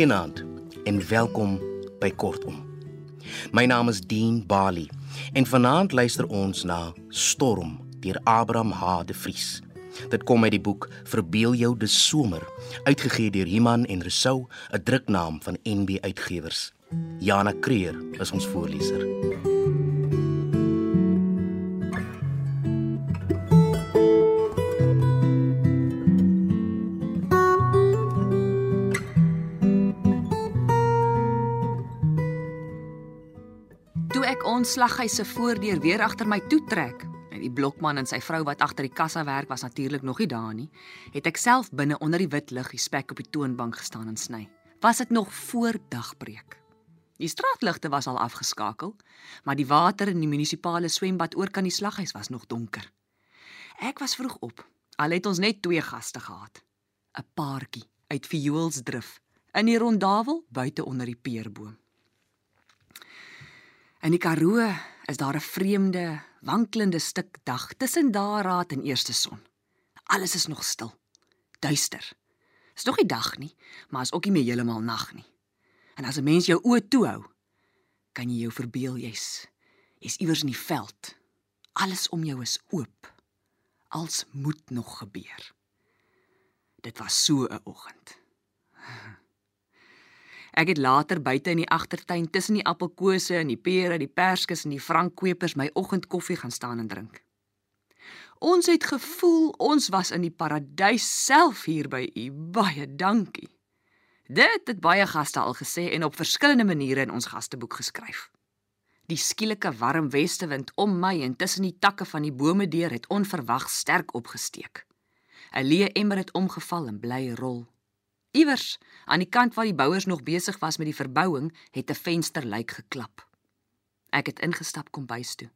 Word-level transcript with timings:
Goeienaand 0.00 0.44
en 0.84 1.08
welkom 1.08 1.58
by 2.00 2.08
Kortom. 2.10 2.54
My 3.52 3.66
naam 3.68 3.88
is 3.92 4.00
Dean 4.00 4.38
Bali 4.46 4.88
en 5.32 5.44
vanaand 5.46 5.92
luister 5.92 6.24
ons 6.26 6.62
na 6.64 6.94
Storm 7.08 7.74
deur 8.00 8.16
Abraham 8.24 8.72
H 8.72 9.04
de 9.04 9.14
Vries. 9.14 9.60
Dit 10.08 10.24
kom 10.24 10.48
uit 10.48 10.56
die 10.56 10.62
boek 10.64 10.88
Verbeel 11.04 11.52
jou 11.52 11.74
die 11.76 11.92
somer, 11.92 12.40
uitgegee 12.88 13.28
deur 13.30 13.52
Iman 13.60 13.84
en 13.84 14.00
Rousseau, 14.00 14.48
'n 14.72 14.82
druknaam 14.82 15.42
van 15.42 15.60
NB 15.68 16.00
Uitgewers. 16.00 16.72
Jana 17.18 17.52
Kreer 17.60 18.00
is 18.20 18.32
ons 18.32 18.46
voorleser. 18.46 19.04
Ons 34.60 34.74
slaghuis 34.76 35.14
se 35.16 35.24
voordeur 35.24 35.78
weer 35.80 36.02
agter 36.04 36.28
my 36.28 36.36
toe 36.52 36.58
trek, 36.68 37.06
en 37.32 37.40
die 37.40 37.48
blokman 37.48 37.96
en 37.96 38.04
sy 38.04 38.18
vrou 38.20 38.42
wat 38.44 38.60
agter 38.60 38.84
die 38.84 38.92
kassa 38.92 39.22
werk 39.24 39.48
was 39.48 39.64
natuurlik 39.64 40.04
nog 40.04 40.20
nie 40.20 40.26
daar 40.28 40.52
nie, 40.52 40.66
het 41.14 41.30
ek 41.30 41.40
self 41.40 41.70
binne 41.72 41.96
onder 42.04 42.20
die 42.20 42.28
wit 42.28 42.52
lig 42.52 42.68
die 42.74 42.82
spek 42.84 43.14
op 43.14 43.22
die 43.22 43.30
toonbank 43.32 43.78
gestaan 43.80 44.12
en 44.12 44.20
sny. 44.20 44.42
Was 44.84 45.00
dit 45.00 45.16
nog 45.16 45.32
voor 45.32 45.80
dagbreek? 45.88 46.58
Die 47.16 47.32
straatligte 47.32 47.88
was 47.88 48.04
al 48.04 48.20
afgeskakel, 48.20 48.92
maar 49.48 49.56
die 49.56 49.64
water 49.70 50.12
in 50.12 50.20
die 50.20 50.28
munisipale 50.28 50.92
swembad 50.92 51.38
oor 51.40 51.48
kan 51.48 51.64
die 51.64 51.72
slaghuis 51.72 52.12
was 52.12 52.28
nog 52.28 52.44
donker. 52.44 52.84
Ek 53.80 54.04
was 54.04 54.18
vroeg 54.20 54.36
op. 54.44 54.60
Al 55.00 55.16
het 55.16 55.24
ons 55.24 55.40
net 55.40 55.62
twee 55.64 55.80
gaste 55.80 56.20
gehad. 56.20 56.60
'n 57.16 57.24
Paartjie 57.32 57.88
uit 58.12 58.26
Vioolsdrif 58.26 59.22
in 59.56 59.72
die 59.72 59.78
rondavel 59.78 60.44
buite 60.52 60.84
onder 60.84 61.06
die 61.06 61.16
peerboom. 61.16 61.78
In 64.00 64.14
die 64.14 64.18
Karoo 64.18 64.64
is 65.04 65.16
daar 65.16 65.36
'n 65.36 65.40
vreemde, 65.40 66.22
wankelende 66.40 66.98
stuk 66.98 67.36
dag 67.42 67.72
tussen 67.74 68.10
daaraad 68.10 68.72
en 68.72 68.82
eerste 68.82 69.12
son. 69.12 69.40
Alles 70.04 70.34
is 70.34 70.46
nog 70.46 70.64
stil. 70.64 70.94
Duister. 71.58 72.12
Dis 72.74 72.84
nog 72.84 72.96
nie 72.96 73.06
dag 73.06 73.38
nie, 73.38 73.54
maar 73.88 74.02
is 74.02 74.12
ook 74.12 74.24
nie 74.24 74.32
meer 74.32 74.44
heeltemal 74.44 74.80
nag 74.80 75.12
nie. 75.14 75.24
En 75.94 76.04
as 76.04 76.16
'n 76.16 76.24
mens 76.24 76.46
jou 76.46 76.60
oë 76.62 76.88
toehou, 76.88 77.24
kan 78.12 78.30
jy 78.30 78.40
jou 78.40 78.52
verbeel 78.52 78.96
jy's 78.96 79.46
jy's 79.98 80.16
iewers 80.16 80.40
in 80.40 80.46
die 80.46 80.56
veld. 80.56 81.16
Alles 81.72 82.08
om 82.08 82.24
jou 82.24 82.40
is 82.40 82.58
oop. 82.68 83.14
Als 83.88 84.24
moet 84.30 84.70
nog 84.70 84.98
gebeur. 84.98 85.52
Dit 86.80 86.98
was 86.98 87.24
so 87.24 87.44
'n 87.44 87.60
oggend. 87.64 88.18
Ek 90.52 90.68
het 90.68 90.78
later 90.78 91.22
buite 91.22 91.50
in 91.50 91.62
die 91.62 91.68
agtertuin 91.70 92.30
tussen 92.30 92.58
die 92.58 92.66
appelkose 92.66 93.36
en 93.36 93.52
die 93.52 93.60
pere, 93.60 93.98
die 93.98 94.10
perskes 94.10 94.64
en 94.64 94.74
die 94.74 94.82
frankkwepers 94.82 95.54
my 95.54 95.70
oggendkoffie 95.74 96.36
gaan 96.36 96.50
staan 96.50 96.78
en 96.78 96.88
drink. 96.88 97.22
Ons 98.40 98.66
het 98.66 98.84
gevoel 98.84 99.50
ons 99.58 99.88
was 99.88 100.10
in 100.10 100.22
die 100.24 100.32
paradys 100.32 101.04
self 101.26 101.64
hier 101.68 101.88
by 101.92 102.06
u. 102.16 102.30
Baie 102.32 102.86
dankie. 102.96 103.50
Dit 104.30 104.70
het 104.70 104.80
baie 104.80 105.06
gaste 105.06 105.40
al 105.40 105.54
gesê 105.58 105.90
en 105.92 106.04
op 106.04 106.16
verskillende 106.16 106.64
maniere 106.64 107.02
in 107.04 107.10
ons 107.12 107.26
gasteboek 107.26 107.74
geskryf. 107.82 108.30
Die 109.10 109.18
skielike 109.18 109.72
warm 109.76 110.08
westewind 110.10 110.70
om 110.74 110.98
my 111.02 111.16
en 111.26 111.36
tussen 111.36 111.66
die 111.66 111.76
takke 111.78 112.06
van 112.06 112.22
die 112.22 112.32
bome 112.32 112.68
deur 112.68 112.94
het 112.94 113.08
onverwags 113.10 113.78
sterk 113.82 114.14
opgesteek. 114.14 114.86
'n 115.52 115.66
Leë 115.66 115.88
emmer 115.92 116.16
het 116.16 116.32
omgeval 116.32 116.86
en 116.86 117.00
bly 117.00 117.34
rol. 117.34 117.66
Iewers 118.30 118.78
aan 119.04 119.18
die 119.18 119.28
kant 119.28 119.54
waar 119.54 119.66
die 119.66 119.74
bouers 119.74 120.04
nog 120.04 120.22
besig 120.22 120.58
was 120.58 120.76
met 120.76 120.86
die 120.86 120.94
verbouing, 120.94 121.50
het 121.70 121.90
'n 121.90 121.94
vensterluik 121.94 122.70
geklap. 122.70 123.28
Ek 124.10 124.26
het 124.26 124.38
ingestap 124.40 124.90
kom 124.90 125.06
bys 125.06 125.34
toe. 125.34 125.50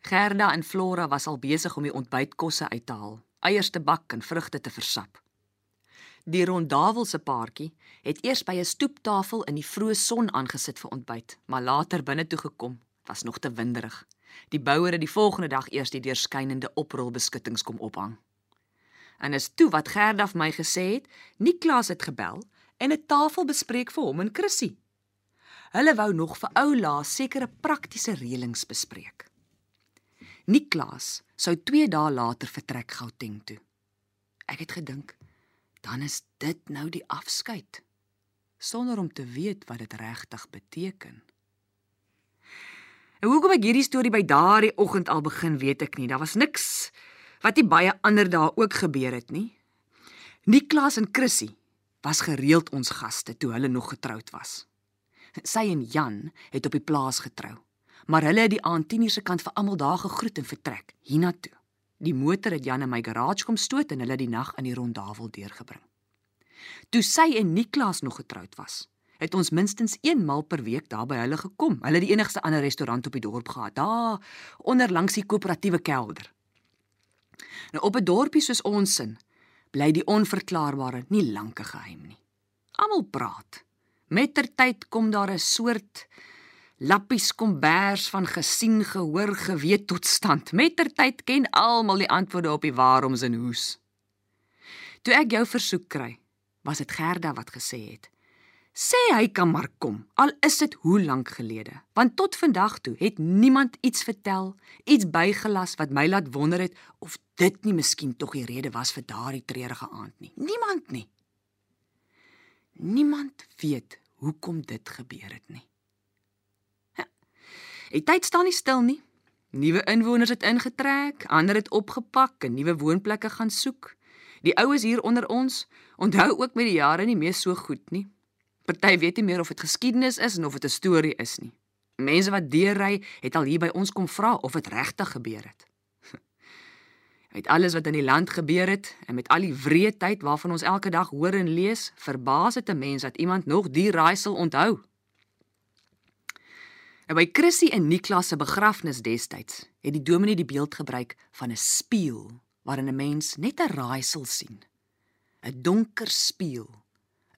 Gerda 0.00 0.52
en 0.52 0.62
Flora 0.62 1.08
was 1.08 1.26
al 1.26 1.38
besig 1.38 1.76
om 1.76 1.82
die 1.82 1.92
ontbytkosse 1.92 2.68
uit 2.68 2.86
te 2.86 2.92
haal, 2.92 3.22
eiers 3.38 3.70
te 3.70 3.80
bak 3.80 4.12
en 4.12 4.22
vrugte 4.22 4.60
te 4.60 4.70
versap. 4.70 5.22
Die 6.24 6.44
rondawelse 6.44 7.18
paartjie 7.18 7.74
het 8.02 8.24
eers 8.24 8.42
by 8.44 8.54
'n 8.56 8.64
stoeptafel 8.64 9.44
in 9.44 9.54
die 9.54 9.66
vroeë 9.66 9.94
son 9.94 10.34
aangesit 10.34 10.78
vir 10.78 10.90
ontbyt, 10.90 11.38
maar 11.44 11.62
later 11.62 12.02
binne 12.02 12.26
toe 12.26 12.38
gekom. 12.38 12.80
Was 13.04 13.22
nog 13.22 13.38
te 13.38 13.52
winderig. 13.52 14.06
Die 14.48 14.60
bouer 14.60 14.90
het 14.90 15.00
die 15.00 15.10
volgende 15.10 15.48
dag 15.48 15.68
eers 15.70 15.90
die 15.90 16.00
deurskynende 16.00 16.70
oprolbeskuttings 16.74 17.62
kom 17.62 17.78
ophang. 17.78 18.16
En 19.24 19.32
is 19.32 19.48
toe 19.56 19.70
wat 19.72 19.88
Gerda 19.88 20.26
vir 20.28 20.40
my 20.42 20.50
gesê 20.52 20.84
het, 20.98 21.06
Niklaas 21.40 21.88
het 21.88 22.02
gebel 22.04 22.42
en 22.76 22.92
'n 22.92 23.06
tafel 23.06 23.44
bespreek 23.48 23.90
vir 23.90 24.04
hom 24.04 24.20
en 24.20 24.34
Chrissy. 24.36 24.76
Hulle 25.72 25.94
wou 25.94 26.12
nog 26.12 26.38
vir 26.38 26.50
ou 26.54 26.76
Laas 26.76 27.14
sekere 27.14 27.48
praktiese 27.48 28.14
reëlings 28.14 28.66
bespreek. 28.66 29.24
Niklaas 30.44 31.22
sou 31.36 31.56
2 31.56 31.88
dae 31.88 32.10
later 32.10 32.48
vertrek 32.48 32.90
Gauteng 32.90 33.40
toe. 33.44 33.58
Ek 34.46 34.58
het 34.58 34.72
gedink, 34.72 35.16
dan 35.80 36.02
is 36.02 36.22
dit 36.38 36.68
nou 36.68 36.88
die 36.88 37.04
afskeid 37.08 37.82
sonder 38.58 38.98
om 38.98 39.12
te 39.12 39.24
weet 39.24 39.64
wat 39.64 39.78
dit 39.78 39.92
regtig 39.92 40.50
beteken. 40.50 41.22
En 43.20 43.28
hoekom 43.28 43.50
ek 43.50 43.64
hierdie 43.64 43.82
storie 43.82 44.10
by 44.10 44.22
daardie 44.24 44.76
oggend 44.76 45.08
al 45.08 45.20
begin, 45.20 45.58
weet 45.58 45.82
ek 45.82 45.96
nie. 45.96 46.08
Daar 46.08 46.18
was 46.18 46.34
niks 46.34 46.90
wat 47.44 47.60
nie 47.60 47.66
baie 47.68 47.92
ander 48.00 48.28
dae 48.32 48.48
ook 48.56 48.78
gebeur 48.80 49.12
het 49.12 49.28
nie. 49.34 49.50
Niklaas 50.48 50.96
en 50.96 51.10
Chrissy 51.12 51.50
was 52.04 52.24
gereeld 52.24 52.70
ons 52.72 52.92
gaste 53.00 53.36
toe 53.36 53.52
hulle 53.52 53.68
nog 53.68 53.90
getroud 53.92 54.30
was. 54.32 54.64
Sy 55.42 55.66
en 55.72 55.82
Jan 55.84 56.18
het 56.54 56.66
op 56.66 56.76
die 56.76 56.84
plaas 56.84 57.20
getrou, 57.24 57.54
maar 58.08 58.24
hulle 58.24 58.46
het 58.46 58.54
die 58.54 58.64
aand 58.64 58.88
10:00 58.92 59.12
se 59.12 59.22
kant 59.22 59.42
vir 59.42 59.52
almal 59.52 59.76
daar 59.76 59.98
gegroet 59.98 60.38
en 60.38 60.44
vertrek 60.44 60.94
hiernatoe. 61.00 61.52
Die 61.98 62.14
motor 62.14 62.52
het 62.52 62.64
Jan 62.64 62.82
in 62.82 62.88
my 62.88 63.02
garage 63.02 63.44
kom 63.44 63.56
stoot 63.56 63.92
en 63.92 64.00
hulle 64.00 64.16
die 64.16 64.28
nag 64.28 64.52
in 64.56 64.64
die 64.64 64.74
rondavel 64.74 65.30
deurgebring. 65.30 65.82
Toe 66.90 67.02
sy 67.02 67.36
en 67.36 67.52
Niklaas 67.52 68.00
nog 68.00 68.16
getroud 68.16 68.54
was, 68.56 68.88
het 69.18 69.34
ons 69.34 69.50
minstens 69.50 69.98
eenmal 70.00 70.42
per 70.42 70.62
week 70.62 70.88
daar 70.88 71.06
by 71.06 71.16
hulle 71.16 71.36
gekom. 71.36 71.78
Hulle 71.82 72.00
het 72.00 72.06
die 72.06 72.12
enigste 72.12 72.42
ander 72.42 72.60
restaurant 72.60 73.06
op 73.06 73.12
die 73.12 73.20
dorp 73.20 73.48
gehad, 73.48 73.74
daar 73.74 74.18
onder 74.58 74.92
langs 74.92 75.14
die 75.14 75.26
koöperatiewe 75.26 75.78
kelder. 75.78 76.32
Nou 77.72 77.84
op 77.84 77.96
'n 77.96 78.04
dorpie 78.04 78.42
soos 78.42 78.62
ons 78.62 78.94
sin, 78.94 79.18
bly 79.70 79.92
die 79.92 80.06
onverklaarbare 80.06 81.04
nie 81.08 81.32
lank 81.32 81.60
'n 81.60 81.64
geheim 81.64 82.02
nie. 82.06 82.18
Almal 82.72 83.02
praat. 83.02 83.64
Mettertyd 84.08 84.88
kom 84.88 85.10
daar 85.10 85.30
'n 85.30 85.38
soort 85.38 86.06
lappies 86.78 87.34
kombers 87.34 88.08
van 88.08 88.26
gesien, 88.26 88.84
gehoor, 88.84 89.34
geweet 89.34 89.86
tot 89.86 90.06
stand. 90.06 90.52
Mettertyd 90.52 91.24
ken 91.24 91.50
almal 91.50 91.96
die 91.96 92.10
antwoorde 92.10 92.52
op 92.52 92.62
die 92.62 92.74
waaroms 92.74 93.22
en 93.22 93.34
hoes. 93.34 93.78
Toe 95.02 95.14
ek 95.14 95.30
jou 95.30 95.46
versoek 95.46 95.88
kry, 95.88 96.18
was 96.62 96.78
dit 96.78 96.90
Gerda 96.90 97.32
wat 97.32 97.50
gesê 97.50 97.90
het: 97.90 98.10
"Sê 98.74 98.98
hy 99.14 99.28
kan 99.30 99.50
maar 99.50 99.68
kom, 99.78 100.06
al 100.14 100.32
is 100.42 100.56
dit 100.58 100.72
hoe 100.82 101.02
lank 101.02 101.28
gelede, 101.28 101.82
want 101.92 102.16
tot 102.16 102.36
vandag 102.36 102.80
toe 102.82 102.96
het 102.98 103.18
niemand 103.18 103.76
iets 103.80 104.02
vertel, 104.02 104.56
iets 104.84 105.06
bygelas 105.10 105.74
wat 105.78 105.90
my 105.90 106.08
laat 106.08 106.32
wonder 106.34 106.58
het 106.58 106.74
of 106.98 107.18
dit 107.34 107.64
nie 107.64 107.72
miskien 107.72 108.16
tog 108.16 108.32
die 108.34 108.44
rede 108.44 108.70
was 108.74 108.90
vir 108.92 109.06
daardie 109.06 109.44
treurige 109.44 109.86
aand 109.90 110.14
nie. 110.18 110.32
Niemand 110.34 110.90
nie. 110.90 111.06
Niemand 112.72 113.46
weet 113.62 114.00
hoekom 114.14 114.66
dit 114.66 114.88
gebeur 114.88 115.30
het 115.30 115.46
nie. 115.46 115.66
Ja, 116.98 117.06
die 117.90 118.02
tyd 118.02 118.24
staan 118.24 118.44
nie 118.44 118.56
stil 118.56 118.82
nie. 118.82 119.02
Nuwe 119.54 119.84
inwoners 119.86 120.34
het 120.34 120.42
ingetrek, 120.42 121.28
ander 121.30 121.54
het 121.54 121.70
opgepak 121.70 122.44
en 122.44 122.54
nuwe 122.54 122.74
woonplekke 122.76 123.30
gaan 123.30 123.50
soek. 123.50 123.94
Die 124.42 124.56
oues 124.58 124.82
hier 124.82 125.00
onder 125.00 125.28
ons 125.30 125.68
onthou 125.96 126.32
ook 126.40 126.58
met 126.58 126.66
die 126.66 126.80
jare 126.80 127.06
nie 127.06 127.16
meer 127.16 127.34
so 127.34 127.54
goed 127.54 127.90
nie. 127.90 128.08
Party 128.64 128.98
weet 128.98 129.16
nie 129.16 129.24
meer 129.24 129.40
of 129.40 129.48
dit 129.48 129.60
geskiedenis 129.60 130.18
is 130.18 130.36
en 130.36 130.44
of 130.44 130.52
dit 130.52 130.64
'n 130.64 130.68
storie 130.68 131.14
is 131.14 131.38
nie. 131.38 131.52
Mense 131.96 132.30
wat 132.30 132.50
deurry 132.50 133.02
het 133.20 133.36
al 133.36 133.42
hier 133.42 133.58
by 133.58 133.68
ons 133.68 133.92
kom 133.92 134.08
vra 134.08 134.34
of 134.34 134.52
dit 134.52 134.66
regtig 134.66 135.10
gebeur 135.10 135.44
het. 135.44 135.66
Met 137.34 137.46
alles 137.46 137.72
wat 137.72 137.86
in 137.86 137.92
die 137.92 138.02
land 138.02 138.30
gebeur 138.30 138.68
het 138.68 138.96
en 139.06 139.14
met 139.14 139.28
al 139.28 139.40
die 139.40 139.54
wreedheid 139.54 140.22
waarvan 140.22 140.50
ons 140.50 140.62
elke 140.62 140.90
dag 140.90 141.08
hoor 141.08 141.32
en 141.32 141.48
lees, 141.48 141.92
verbaas 141.94 142.54
dit 142.54 142.68
'n 142.68 142.78
mens 142.78 143.02
dat 143.02 143.16
iemand 143.16 143.46
nog 143.46 143.70
die 143.70 143.90
raaisel 143.90 144.34
onthou. 144.34 144.80
En 147.06 147.14
by 147.14 147.28
Chrissy 147.32 147.66
en 147.66 147.88
Niklas 147.88 148.28
se 148.28 148.36
begrafnis 148.36 149.02
destyds 149.02 149.68
het 149.80 149.92
die 149.92 150.02
dominee 150.02 150.36
die 150.36 150.44
beeld 150.44 150.74
gebruik 150.74 151.16
van 151.30 151.50
'n 151.50 151.56
spieël 151.56 152.40
waarin 152.62 152.88
'n 152.88 152.96
mens 152.96 153.36
net 153.36 153.60
'n 153.60 153.72
raaisel 153.74 154.24
sien. 154.24 154.62
'n 155.42 155.62
Donker 155.62 156.08
spieël, 156.08 156.83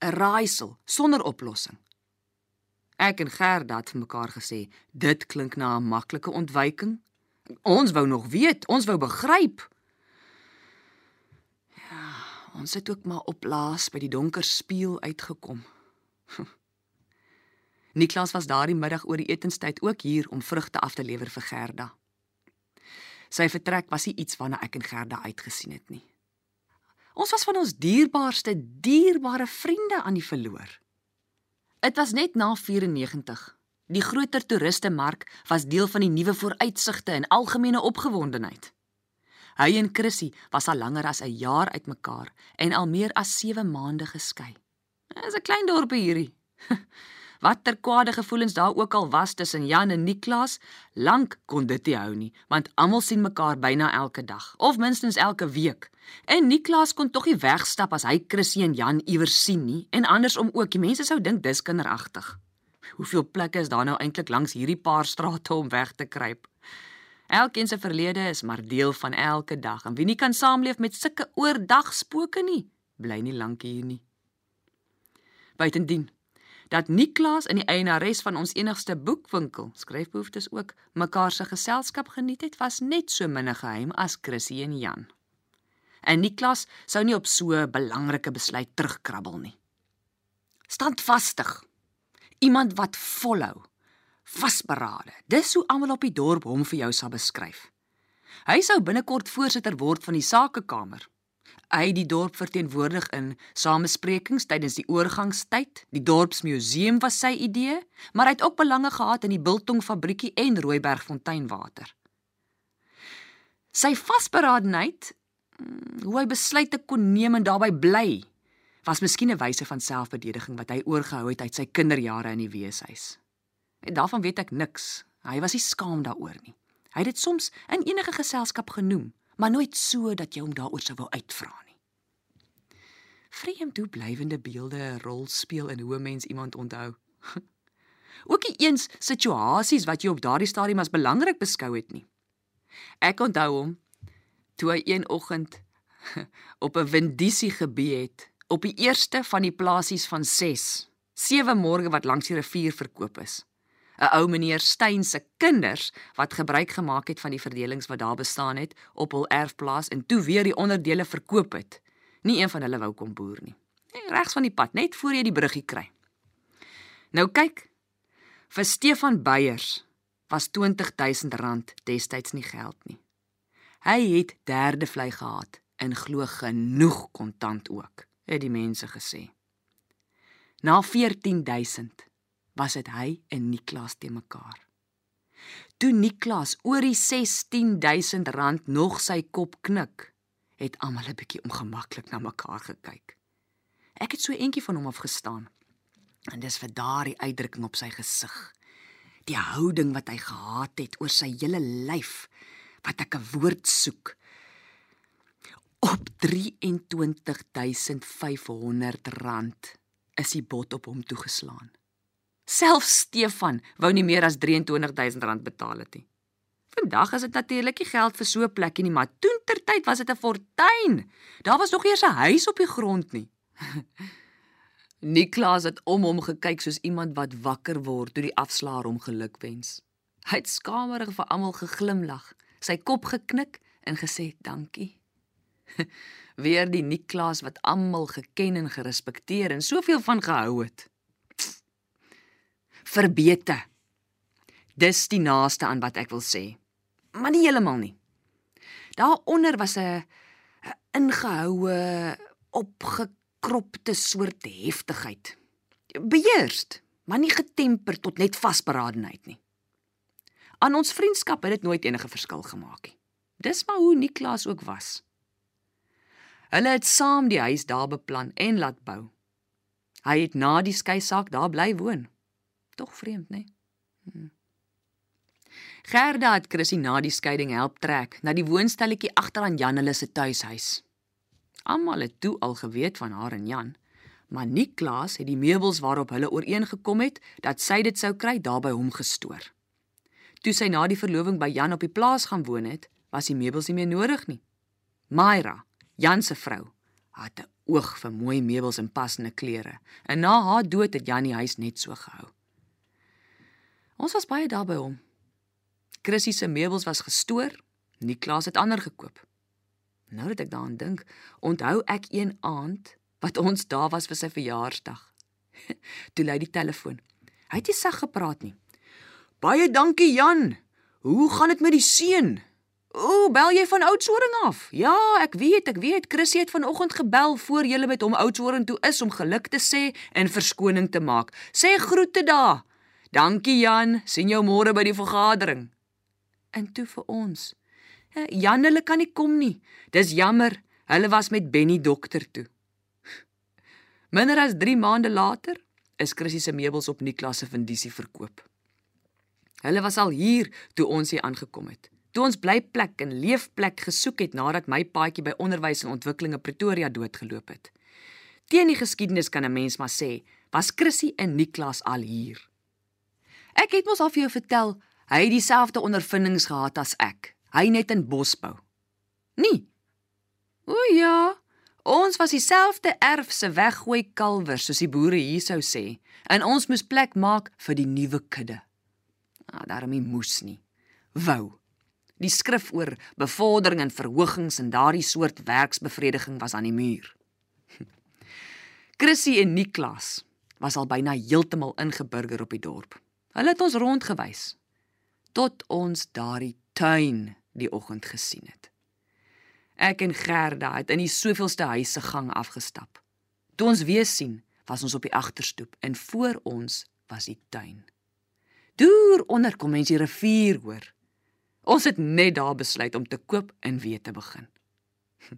'n 0.07 0.15
raaisel 0.15 0.79
sonder 0.85 1.23
oplossing. 1.23 1.79
Ek 2.97 3.21
en 3.21 3.31
Gerda 3.31 3.77
het 3.77 3.95
mekaar 3.95 4.31
gesê, 4.31 4.69
dit 4.93 5.27
klink 5.27 5.57
na 5.57 5.77
'n 5.77 5.89
maklike 5.89 6.31
ontwyking. 6.31 7.01
Ons 7.63 7.91
wou 7.91 8.07
nog 8.07 8.27
weet, 8.27 8.67
ons 8.67 8.85
wou 8.85 8.99
begryp. 8.99 9.69
Ja, 11.91 12.15
ons 12.55 12.75
het 12.75 12.91
ook 12.91 13.05
maar 13.05 13.21
op 13.21 13.45
laas 13.45 13.89
by 13.89 13.99
die 13.99 14.09
donker 14.09 14.45
spieël 14.45 15.01
uitgekom. 15.01 15.65
Niklas 18.01 18.31
was 18.31 18.47
daardie 18.47 18.77
middag 18.77 19.07
oor 19.07 19.17
die 19.17 19.27
etenstyd 19.33 19.83
ook 19.83 20.01
hier 20.01 20.29
om 20.29 20.43
vrugte 20.43 20.79
af 20.79 20.95
te 20.95 21.05
lewer 21.05 21.31
vir 21.31 21.43
Gerda. 21.43 21.95
Sy 23.29 23.49
vertrek 23.49 23.91
was 23.91 24.07
nie 24.07 24.15
iets 24.15 24.37
waarna 24.37 24.61
ek 24.63 24.75
en 24.75 24.83
Gerda 24.83 25.23
uitgesien 25.23 25.73
het 25.73 25.89
nie. 25.89 26.16
Ons 27.17 27.33
was 27.33 27.47
van 27.49 27.57
ons 27.57 27.73
dierbaarste 27.81 28.53
dierbare 28.85 29.47
vriende 29.49 30.03
aan 30.03 30.19
die 30.19 30.25
verloor. 30.25 30.69
Dit 31.81 31.97
was 31.97 32.13
net 32.13 32.35
na 32.37 32.51
94. 32.55 33.45
Die 33.89 34.03
groter 34.05 34.45
toeristemark 34.45 35.25
was 35.49 35.65
deel 35.65 35.89
van 35.89 36.05
die 36.05 36.13
nuwe 36.13 36.35
vooruitsigte 36.35 37.15
en 37.17 37.29
algemene 37.33 37.81
opgewondenheid. 37.81 38.73
Hy 39.57 39.71
en 39.81 39.89
Chrissy 39.97 40.29
was 40.53 40.69
al 40.69 40.77
langer 40.77 41.07
as 41.09 41.23
'n 41.23 41.33
jaar 41.33 41.73
uitmekaar 41.73 42.33
en 42.57 42.73
al 42.73 42.87
meer 42.87 43.13
as 43.13 43.39
7 43.39 43.71
maande 43.71 44.07
geskei. 44.07 44.53
Dit 45.09 45.25
is 45.25 45.35
'n 45.35 45.43
klein 45.43 45.67
dorpie 45.67 46.03
hierdie. 46.03 46.35
Watter 47.41 47.77
kwade 47.77 48.13
gevoelens 48.13 48.55
daar 48.55 48.75
ook 48.75 48.95
al 48.95 49.11
was 49.11 49.35
tussen 49.35 49.67
Jan 49.67 49.91
en 49.91 50.05
Niklas, 50.05 50.59
lank 50.93 51.39
kon 51.45 51.67
dit 51.67 51.87
nie 51.87 51.97
hou 51.97 52.15
nie, 52.15 52.33
want 52.49 52.71
almal 52.75 53.01
sien 53.01 53.21
mekaar 53.21 53.59
byna 53.59 53.93
elke 53.93 54.25
dag 54.25 54.55
of 54.57 54.79
minstens 54.79 55.17
elke 55.17 55.49
week. 55.49 55.91
En 56.25 56.47
Niklas 56.47 56.95
kon 56.95 57.11
tog 57.11 57.27
nie 57.27 57.37
wegstap 57.37 57.93
as 57.93 58.07
hy 58.07 58.19
Chrissy 58.29 58.63
en 58.63 58.75
Jan 58.75 59.03
iewers 59.05 59.37
sien 59.43 59.65
nie, 59.67 59.87
en 59.91 60.05
andersom 60.05 60.51
ook. 60.53 60.71
Die 60.71 60.81
mense 60.81 61.05
sou 61.05 61.21
dink 61.21 61.43
dis 61.43 61.63
kinderagtig. 61.63 62.39
Hoeveel 62.97 63.27
plekke 63.31 63.61
is 63.61 63.69
daar 63.69 63.85
nou 63.85 63.97
eintlik 64.01 64.29
langs 64.29 64.55
hierdie 64.57 64.79
paar 64.79 65.05
strate 65.05 65.55
om 65.55 65.69
weg 65.69 65.93
te 65.93 66.07
kruip? 66.07 66.47
Elkeen 67.27 67.67
se 67.67 67.79
verlede 67.79 68.29
is 68.31 68.43
maar 68.43 68.63
deel 68.63 68.93
van 68.93 69.13
elke 69.13 69.59
dag 69.59 69.85
en 69.85 69.95
wie 69.95 70.07
nie 70.07 70.15
kan 70.15 70.33
saamleef 70.33 70.79
met 70.79 70.95
sulke 70.95 71.27
oordagspooke 71.35 72.43
nie, 72.47 72.69
bly 72.97 73.19
nie 73.21 73.35
lank 73.35 73.67
hier 73.67 73.85
nie. 73.85 74.01
Buitendien 75.57 76.07
dat 76.69 76.89
Niklaas 76.89 77.47
en 77.47 77.61
die 77.61 77.67
eienares 77.71 78.23
van 78.27 78.37
ons 78.37 78.55
enigste 78.55 78.97
boekwinkel, 78.97 79.71
skryfbehoeftes 79.75 80.51
ook, 80.51 80.75
mekaar 80.93 81.33
se 81.33 81.45
geselskap 81.45 82.09
geniet 82.09 82.41
het, 82.41 82.57
was 82.57 82.81
net 82.81 83.11
so 83.11 83.29
min 83.29 83.49
'n 83.49 83.55
geheim 83.55 83.91
as 83.91 84.19
Chrissy 84.21 84.63
en 84.63 84.79
Jan. 84.79 85.07
En 86.01 86.21
Niklaas 86.21 86.67
sou 86.87 87.05
nie 87.05 87.15
op 87.15 87.27
so 87.27 87.53
'n 87.53 87.71
belangrike 87.71 88.31
besluit 88.31 88.69
terugkrabbel 88.75 89.39
nie. 89.39 89.57
Standvastig. 90.67 91.65
Iemand 92.39 92.75
wat 92.75 92.97
volhou. 92.97 93.63
Vasberade. 94.23 95.13
Dis 95.27 95.55
hoe 95.55 95.67
almal 95.67 95.91
op 95.91 96.01
die 96.01 96.13
dorp 96.13 96.43
hom 96.43 96.65
vir 96.65 96.79
jou 96.79 96.93
sal 96.93 97.09
beskryf. 97.09 97.71
Hy 98.47 98.61
sou 98.61 98.81
binnekort 98.81 99.29
voorsitter 99.29 99.77
word 99.77 100.05
van 100.05 100.15
die 100.15 100.23
sakekamer 100.23 101.09
hy 101.75 101.91
die 101.95 102.07
dorp 102.07 102.37
verteenwoordig 102.39 103.09
in 103.17 103.33
samesprekings 103.59 104.47
tydens 104.47 104.79
die 104.79 104.87
oorgangstyd. 104.93 105.85
Die 105.95 106.03
dorpsmuseum 106.03 107.01
was 107.03 107.19
sy 107.23 107.35
idee, 107.47 107.81
maar 108.15 108.31
hy 108.31 108.37
het 108.37 108.45
ook 108.47 108.59
belange 108.61 108.91
gehad 108.95 109.27
in 109.27 109.35
die 109.35 109.43
biltong 109.43 109.83
fabriekie 109.85 110.33
en 110.39 110.61
Rooiberg 110.63 111.03
fonteinwater. 111.07 111.91
Sy 113.77 113.93
vasberadenheid, 113.99 115.13
mm, 115.59 116.07
hoe 116.07 116.19
hy 116.21 116.27
besluite 116.27 116.81
kon 116.87 117.13
neem 117.13 117.35
en 117.35 117.45
daarbey 117.45 117.73
bly, 117.73 118.23
was 118.87 119.03
miskien 119.03 119.31
'n 119.31 119.39
wyse 119.39 119.65
van 119.65 119.81
selfverdediging 119.81 120.57
wat 120.57 120.71
hy 120.71 120.83
oorgehou 120.85 121.29
het 121.29 121.41
uit 121.41 121.55
sy 121.55 121.67
kinderjare 121.67 122.31
in 122.31 122.39
die 122.39 122.51
weeshuis. 122.51 123.19
En 123.81 123.95
daarvan 123.95 124.21
weet 124.21 124.39
ek 124.39 124.51
niks. 124.51 125.05
Hy 125.23 125.41
was 125.41 125.53
nie 125.53 125.61
skaam 125.61 126.03
daaroor 126.03 126.37
nie. 126.43 126.55
Hy 126.95 127.03
het 127.03 127.05
dit 127.05 127.19
soms 127.19 127.51
in 127.69 127.83
enige 127.83 128.13
geselskap 128.13 128.71
genoem 128.71 129.13
maar 129.37 129.51
nooit 129.51 129.77
so 129.77 130.15
dat 130.15 130.35
jy 130.35 130.43
hom 130.43 130.55
daaroor 130.55 130.81
sou 130.81 130.97
wou 130.99 131.09
uitvra 131.11 131.53
nie. 131.65 131.77
Vreemd 133.31 133.77
hoe 133.77 133.89
blywende 133.89 134.39
beelde 134.39 134.77
'n 134.77 135.01
rol 135.01 135.27
speel 135.27 135.69
in 135.69 135.81
hoe 135.81 135.97
'n 135.97 136.03
mens 136.03 136.25
iemand 136.25 136.55
onthou. 136.55 136.95
Ook 138.33 138.49
nie 138.49 138.57
eens 138.57 138.89
situasies 138.99 139.85
wat 139.85 140.03
jy 140.03 140.11
op 140.11 140.21
daardie 140.21 140.49
stadium 140.49 140.79
as 140.79 140.91
belangrik 140.91 141.39
beskou 141.39 141.77
het 141.77 141.93
nie. 141.93 142.07
Ek 142.99 143.21
onthou 143.21 143.51
hom 143.53 143.79
toe 144.57 144.71
hy 144.71 144.83
een 144.85 145.09
oggend 145.09 145.61
op 146.67 146.77
'n 146.77 146.91
windisie 146.91 147.51
gebee 147.51 148.03
het 148.03 148.31
op 148.49 148.63
die 148.63 148.75
eerste 148.75 149.25
van 149.25 149.43
die 149.43 149.53
plasies 149.53 150.07
van 150.07 150.25
6, 150.25 150.91
sewe 151.15 151.55
môre 151.55 151.91
wat 151.91 152.05
langs 152.05 152.27
die 152.27 152.37
rivier 152.37 152.73
verkoop 152.73 153.19
is. 153.19 153.45
'n 153.99 154.13
ou 154.19 154.29
meneer 154.29 154.61
Steyn 154.61 155.05
se 155.05 155.25
kinders 155.37 155.93
wat 156.15 156.35
gebruik 156.35 156.71
gemaak 156.71 157.09
het 157.09 157.21
van 157.21 157.31
die 157.31 157.41
verdelings 157.41 157.87
wat 157.87 157.99
daar 157.99 158.15
bestaan 158.17 158.57
het 158.57 158.75
op 158.95 159.13
hul 159.13 159.27
erfplaas 159.29 159.89
en 159.89 160.07
toe 160.07 160.23
weer 160.23 160.45
die 160.45 160.57
onderdele 160.57 161.05
verkoop 161.05 161.53
het. 161.53 161.81
Nie 162.23 162.43
een 162.43 162.51
van 162.51 162.63
hulle 162.63 162.79
wou 162.79 162.93
kom 162.93 163.15
boer 163.15 163.39
nie. 163.41 163.55
Nee, 163.93 164.09
regs 164.09 164.33
van 164.33 164.43
die 164.43 164.53
pad, 164.53 164.73
net 164.73 164.97
voor 164.97 165.15
jy 165.15 165.23
die 165.23 165.33
bruggie 165.33 165.65
kry. 165.65 165.91
Nou 167.11 167.29
kyk, 167.29 167.69
vir 168.49 168.65
Stefan 168.65 169.23
Beyers 169.23 169.85
was 170.29 170.49
R20000 170.49 171.73
destyds 171.85 172.33
nie 172.33 172.43
geld 172.43 172.77
nie. 172.85 172.99
Hy 173.87 174.01
het 174.17 174.35
derde 174.45 174.87
vlei 174.87 175.11
gehad 175.15 175.61
en 175.77 175.95
glo 175.95 176.27
genoeg 176.27 177.09
kontant 177.13 177.71
ook, 177.71 178.05
het 178.27 178.41
die 178.41 178.51
mense 178.51 178.89
gesê. 178.91 179.29
Na 180.67 180.81
14000 180.83 182.07
was 182.57 182.79
dit 182.79 182.89
hy 182.89 183.21
en 183.29 183.51
Niklas 183.51 183.99
te 184.01 184.11
mekaar. 184.11 184.65
Toe 185.77 185.93
Niklas 185.93 186.57
oor 186.65 186.81
die 186.81 186.97
16000 186.97 188.33
rand 188.35 188.67
nog 188.67 189.01
sy 189.05 189.21
kop 189.31 189.61
knik, 189.61 190.17
het 190.57 190.79
almal 190.79 191.09
'n 191.09 191.15
bietjie 191.15 191.43
ongemaklik 191.45 192.11
na 192.11 192.19
mekaar 192.19 192.61
gekyk. 192.61 193.17
Ek 194.01 194.13
het 194.13 194.21
so 194.21 194.33
eentjie 194.33 194.63
van 194.63 194.77
hom 194.77 194.87
afgestaan. 194.87 195.49
En 196.33 196.41
dis 196.41 196.59
vir 196.59 196.73
daardie 196.73 197.19
uitdrukking 197.19 197.65
op 197.65 197.77
sy 197.77 197.91
gesig. 197.91 198.53
Die 199.25 199.37
houding 199.37 199.93
wat 199.95 200.09
hy 200.09 200.17
gehad 200.17 200.79
het 200.79 201.01
oor 201.01 201.09
sy 201.09 201.37
hele 201.41 201.61
lyf 201.61 202.29
wat 202.83 203.01
ek 203.01 203.15
'n 203.15 203.25
woord 203.33 203.67
soek. 203.67 204.17
Op 205.79 206.09
23500 206.19 209.09
rand 209.09 209.75
is 210.15 210.31
die 210.31 210.43
bot 210.43 210.73
op 210.73 210.85
hom 210.87 211.05
toegeslaan. 211.05 211.71
Selfs 212.47 213.01
Stefan 213.03 213.59
wou 213.83 213.91
nie 213.93 214.05
meer 214.07 214.25
as 214.25 214.39
R23000 214.39 215.43
betaal 215.43 215.83
het 215.83 215.99
nie. 215.99 216.07
Vandag 216.77 217.15
is 217.17 217.25
dit 217.27 217.35
natuurlik 217.35 217.81
nie 217.83 217.89
geld 217.89 218.17
vir 218.17 218.27
so 218.27 218.45
'n 218.45 218.53
plekkie 218.53 218.85
nie, 218.85 218.93
maar 218.93 219.11
toentertyd 219.19 219.85
was 219.87 219.99
dit 219.99 220.11
'n 220.11 220.17
fortuin. 220.17 221.11
Daar 221.43 221.59
was 221.59 221.71
nog 221.71 221.85
eers 221.85 222.03
'n 222.03 222.15
huis 222.23 222.49
op 222.49 222.57
die 222.57 222.67
grond 222.67 223.13
nie. 223.13 223.29
Niklas 225.17 225.65
het 225.65 225.81
om 225.85 226.03
hom 226.03 226.21
gekyk 226.21 226.61
soos 226.61 226.79
iemand 226.79 227.17
wat 227.17 227.35
wakker 227.41 227.83
word 227.83 228.15
toe 228.15 228.23
die 228.23 228.37
afslaer 228.37 228.85
hom 228.85 229.01
gelukwens. 229.01 229.83
Hy 230.31 230.37
het 230.37 230.49
skamerig 230.49 231.15
vir 231.15 231.25
almal 231.25 231.53
geglimlag, 231.53 232.33
sy 232.61 232.77
kop 232.77 233.05
geknik 233.05 233.61
en 233.81 233.97
gesê 233.97 234.37
dankie. 234.39 235.01
Weer 236.37 236.71
die 236.71 236.83
Niklas 236.83 237.41
wat 237.41 237.63
almal 237.63 238.07
geken 238.07 238.57
en 238.57 238.71
gerespekteer 238.71 239.51
en 239.51 239.63
soveel 239.63 240.01
van 240.01 240.23
gehou 240.23 240.65
het 240.65 240.91
verbete. 242.87 243.59
Dis 244.77 245.07
die 245.13 245.21
naaste 245.23 245.67
aan 245.67 245.83
wat 245.83 245.99
ek 246.01 246.13
wil 246.13 246.23
sê. 246.25 246.57
Maar 247.17 247.33
nie 247.35 247.47
heeltemal 247.47 247.81
nie. 247.81 247.95
Daaronder 248.97 249.57
was 249.57 249.77
'n 249.77 250.05
ingehoue, 250.93 252.17
opgekropte 252.51 253.95
soort 253.95 254.45
heftigheid. 254.45 255.37
Beheerst, 256.01 256.83
maar 257.05 257.19
nie 257.19 257.31
getemper 257.31 258.01
tot 258.01 258.19
net 258.19 258.37
vasberadenheid 258.37 259.27
nie. 259.27 259.41
Aan 260.59 260.75
ons 260.75 260.93
vriendskap 260.93 261.43
het 261.43 261.53
dit 261.53 261.63
nooit 261.63 261.85
enige 261.85 262.09
verskil 262.09 262.43
gemaak 262.43 262.87
nie. 262.87 262.97
Dis 263.37 263.65
maar 263.67 263.77
hoe 263.77 263.97
Niklas 263.97 264.47
ook 264.47 264.61
was. 264.61 265.03
Hulle 266.49 266.69
het 266.69 266.87
saam 266.87 267.29
die 267.29 267.41
huis 267.41 267.67
daar 267.67 267.89
beplan 267.89 268.31
en 268.35 268.59
laat 268.59 268.79
bou. 268.85 269.11
Hy 270.07 270.21
het 270.21 270.35
na 270.35 270.63
die 270.63 270.73
skei 270.73 271.01
saak 271.01 271.31
daar 271.31 271.51
bly 271.51 271.75
woon. 271.77 272.07
Tog 272.77 272.93
vreemd, 272.95 273.29
né? 273.33 273.45
Hmm. 274.05 274.31
Gerda 275.89 276.35
het 276.35 276.47
Chrissy 276.53 276.77
na 276.77 276.99
die 277.01 277.11
skeiding 277.15 277.55
help 277.57 277.79
trek 277.81 278.19
na 278.27 278.35
die 278.37 278.45
woonstelletjie 278.45 279.15
agter 279.17 279.47
aan 279.47 279.57
Jan 279.57 279.81
hulle 279.81 279.95
se 279.95 280.09
tuishuis. 280.13 280.83
Almal 281.65 282.05
het 282.05 282.21
toe 282.21 282.37
al 282.45 282.55
geweet 282.59 282.99
van 283.01 283.15
haar 283.17 283.33
en 283.33 283.47
Jan, 283.47 283.75
maar 284.29 284.47
Niklaas 284.47 285.17
het 285.17 285.27
die 285.27 285.39
meubels 285.39 285.81
waarop 285.81 286.13
hulle 286.13 286.31
ooreengekom 286.31 287.01
het 287.01 287.21
dat 287.41 287.63
sy 287.63 287.81
dit 287.87 287.99
sou 287.99 288.13
kry 288.15 288.37
daarby 288.43 288.75
hom 288.75 288.93
gestoor. 288.93 289.53
Toe 290.43 290.53
sy 290.53 290.69
na 290.69 290.85
die 290.87 290.99
verloving 290.99 291.41
by 291.41 291.49
Jan 291.49 291.73
op 291.73 291.81
die 291.81 291.93
plaas 291.93 292.29
gaan 292.31 292.45
woon 292.45 292.69
het, 292.69 292.91
was 293.11 293.31
die 293.31 293.39
meubels 293.39 293.71
nie 293.71 293.81
meer 293.81 293.91
nodig 293.91 294.27
nie. 294.29 294.43
Myra, 295.09 295.63
Jan 295.97 296.23
se 296.23 296.35
vrou, 296.35 296.67
het 297.17 297.41
'n 297.41 297.49
oog 297.73 297.99
vir 297.99 298.13
mooi 298.13 298.43
meubels 298.43 298.79
en 298.79 298.93
passende 298.93 299.31
klere. 299.31 299.79
En 300.05 300.21
na 300.21 300.43
haar 300.43 300.69
dood 300.69 300.93
het 300.95 301.07
Jan 301.07 301.23
die 301.23 301.35
huis 301.35 301.57
net 301.57 301.79
so 301.79 301.95
gehou. 301.95 302.29
Ons 303.97 304.13
was 304.13 304.29
baie 304.29 304.49
daar 304.49 304.67
by 304.69 304.77
hom. 304.77 304.99
Chrissy 306.07 306.33
se 306.33 306.47
meubels 306.47 306.85
was 306.85 307.01
gestoor, 307.01 307.55
Niklaas 307.99 308.45
het 308.45 308.57
ander 308.57 308.79
gekoop. 308.79 309.23
Nou 310.13 310.29
dat 310.29 310.45
ek 310.45 310.51
daaraan 310.53 310.77
dink, 310.77 311.03
onthou 311.41 311.81
ek 311.91 312.11
een 312.13 312.37
aand 312.41 312.93
wat 313.25 313.41
ons 313.41 313.67
daar 313.67 313.89
was 313.91 314.07
vir 314.07 314.19
sy 314.21 314.29
verjaarsdag. 314.31 315.01
Toe 316.15 316.27
lui 316.29 316.39
die 316.45 316.53
telefoon. 316.53 317.01
Hy 317.51 317.63
het 317.63 317.71
nie 317.73 317.77
sag 317.79 318.03
gepraat 318.05 318.45
nie. 318.45 318.53
Baie 319.41 319.71
dankie 319.73 320.13
Jan. 320.13 320.59
Hoe 321.07 321.31
gaan 321.33 321.55
dit 321.55 321.65
met 321.65 321.73
die 321.73 321.85
seun? 321.85 322.37
O, 322.97 323.29
bel 323.33 323.53
jy 323.53 323.67
van 323.69 323.85
Oudtshoorn 323.85 324.37
af? 324.47 324.69
Ja, 324.73 324.95
ek 325.21 325.37
weet, 325.41 325.69
ek 325.69 325.81
weet. 325.83 326.09
Chrissy 326.13 326.41
het 326.45 326.53
vanoggend 326.53 326.95
gebel 326.97 327.37
voor 327.37 327.69
jy 327.69 327.81
met 327.89 328.05
hom 328.05 328.17
Oudtshoorn 328.17 328.65
toe 328.65 328.79
is 328.89 329.03
om 329.05 329.13
geluk 329.13 329.51
te 329.53 329.61
sê 329.61 329.91
en 330.13 330.33
verskoning 330.33 330.89
te 330.93 331.01
maak. 331.01 331.35
Sê 331.53 331.77
groete 331.81 332.25
daar. 332.25 332.65
Dankie 333.11 333.61
Jan, 333.61 334.01
sien 334.05 334.29
jou 334.29 334.43
môre 334.43 334.73
by 334.75 334.83
die 334.85 334.97
vergadering. 334.97 335.69
En 336.51 336.73
toe 336.73 336.87
vir 336.87 337.05
ons. 337.07 337.55
Jan 338.33 338.65
hulle 338.65 338.83
kan 338.83 338.99
nie 338.99 339.13
kom 339.13 339.39
nie. 339.39 339.61
Dis 339.93 340.15
jammer. 340.17 340.63
Hulle 340.87 341.09
was 341.11 341.31
met 341.31 341.51
Benny 341.51 341.79
dokter 341.83 342.25
toe. 342.33 342.47
Minder 344.11 344.39
as 344.39 344.55
3 344.57 344.77
maande 344.79 345.11
later 345.11 345.59
is 345.99 346.15
Chrissy 346.15 346.39
se 346.41 346.53
meubels 346.53 346.89
op 346.89 347.01
Niklas 347.01 347.43
se 347.43 347.47
fundisie 347.47 347.93
verkoop. 347.93 348.41
Hulle 349.65 349.83
was 349.83 349.99
al 349.99 350.15
hier 350.15 350.51
toe 350.75 350.87
ons 350.87 351.11
hier 351.11 351.23
aangekom 351.27 351.69
het. 351.73 351.91
Toe 352.15 352.25
ons 352.25 352.39
blyplek 352.41 353.03
en 353.05 353.17
leefplek 353.21 353.83
gesoek 353.89 354.23
het 354.25 354.37
nadat 354.39 354.71
my 354.73 354.85
paadjie 354.85 355.25
by 355.27 355.35
onderwys 355.43 355.85
en 355.85 355.97
ontwikkeling 355.97 356.37
in 356.39 356.41
Pretoria 356.41 356.89
doodgeloop 356.89 357.51
het. 357.53 357.73
Teen 358.49 358.71
die 358.71 358.79
geskiedenis 358.79 359.29
kan 359.29 359.45
'n 359.45 359.53
mens 359.53 359.77
maar 359.77 359.91
sê, 359.91 360.23
was 360.51 360.73
Chrissy 360.75 361.13
en 361.17 361.35
Niklas 361.35 361.83
al 361.85 362.01
hier. 362.01 362.39
Ek 363.57 363.73
het 363.73 363.89
mos 363.89 364.03
al 364.05 364.13
vir 364.13 364.27
jou 364.27 364.33
vertel, 364.37 364.75
hy 365.13 365.23
het 365.25 365.33
dieselfde 365.33 365.81
ondervindings 365.81 366.49
gehad 366.51 366.79
as 366.79 366.95
ek. 367.03 367.33
Hy 367.57 367.69
net 367.73 367.93
in 367.95 368.05
bosbou. 368.11 368.55
Nee. 369.41 369.65
O 370.67 370.77
ja, 370.93 371.37
ons 371.87 372.19
was 372.21 372.35
dieselfde 372.35 372.97
erf 373.01 373.31
se 373.33 373.49
weggooi 373.55 374.03
kalwers 374.19 374.67
soos 374.67 374.83
die 374.83 374.91
boere 374.91 375.19
hier 375.21 375.45
sou 375.45 375.61
sê, 375.63 376.01
en 376.29 376.45
ons 376.45 376.67
moes 376.69 376.83
plek 376.83 377.15
maak 377.15 377.53
vir 377.63 377.79
die 377.79 377.87
nuwe 377.89 378.21
kudde. 378.29 378.59
Ah, 379.47 379.63
daarom 379.69 379.95
moes 380.11 380.41
nie. 380.43 380.59
Wou. 381.15 381.55
Die 382.21 382.33
skrif 382.33 382.73
oor 382.73 382.95
bevordering 383.21 383.81
en 383.85 383.93
verhogings 383.93 384.59
en 384.61 384.73
daardie 384.73 385.05
soort 385.05 385.45
werksbevrediging 385.47 386.41
was 386.41 386.55
aan 386.57 386.69
die 386.69 386.75
muur. 386.75 387.13
Chrissy 389.01 389.39
en 389.43 389.55
Niklas 389.55 390.25
was 390.59 390.77
al 390.81 390.89
byna 390.89 391.13
heeltemal 391.13 391.77
ingeburger 391.81 392.43
op 392.43 392.55
die 392.57 392.63
dorp. 392.65 392.97
Hulle 393.37 393.53
het 393.53 393.61
ons 393.61 393.75
rondgewys 393.77 394.45
tot 395.37 395.61
ons 395.69 396.07
daardie 396.17 396.55
tuin 396.73 397.35
die 397.53 397.69
oggend 397.69 398.07
gesien 398.09 398.47
het. 398.49 398.71
Ek 399.77 400.01
en 400.01 400.15
Gerda 400.17 400.71
het 400.79 400.89
in 400.95 401.03
die 401.03 401.13
soveelste 401.13 401.69
huise 401.69 402.01
gang 402.01 402.31
afgestap. 402.33 403.03
Toe 403.61 403.69
ons 403.75 403.85
weer 403.85 404.09
sien, 404.09 404.41
was 404.65 404.83
ons 404.83 404.97
op 404.97 405.05
die 405.05 405.13
agterstoep 405.13 405.77
en 405.85 405.97
voor 405.97 406.41
ons 406.49 406.87
was 407.13 407.29
die 407.29 407.37
tuin. 407.53 407.85
Deur 408.81 409.25
onder 409.29 409.57
kom 409.57 409.77
mens 409.77 409.93
die 409.93 410.01
rivier 410.01 410.63
hoor. 410.65 410.93
Ons 411.69 411.85
het 411.85 412.01
net 412.01 412.39
daar 412.41 412.57
besluit 412.57 412.95
om 412.95 413.05
te 413.05 413.21
koop 413.21 413.53
en 413.61 413.79
weer 413.85 414.01
te 414.01 414.17
begin. 414.17 414.49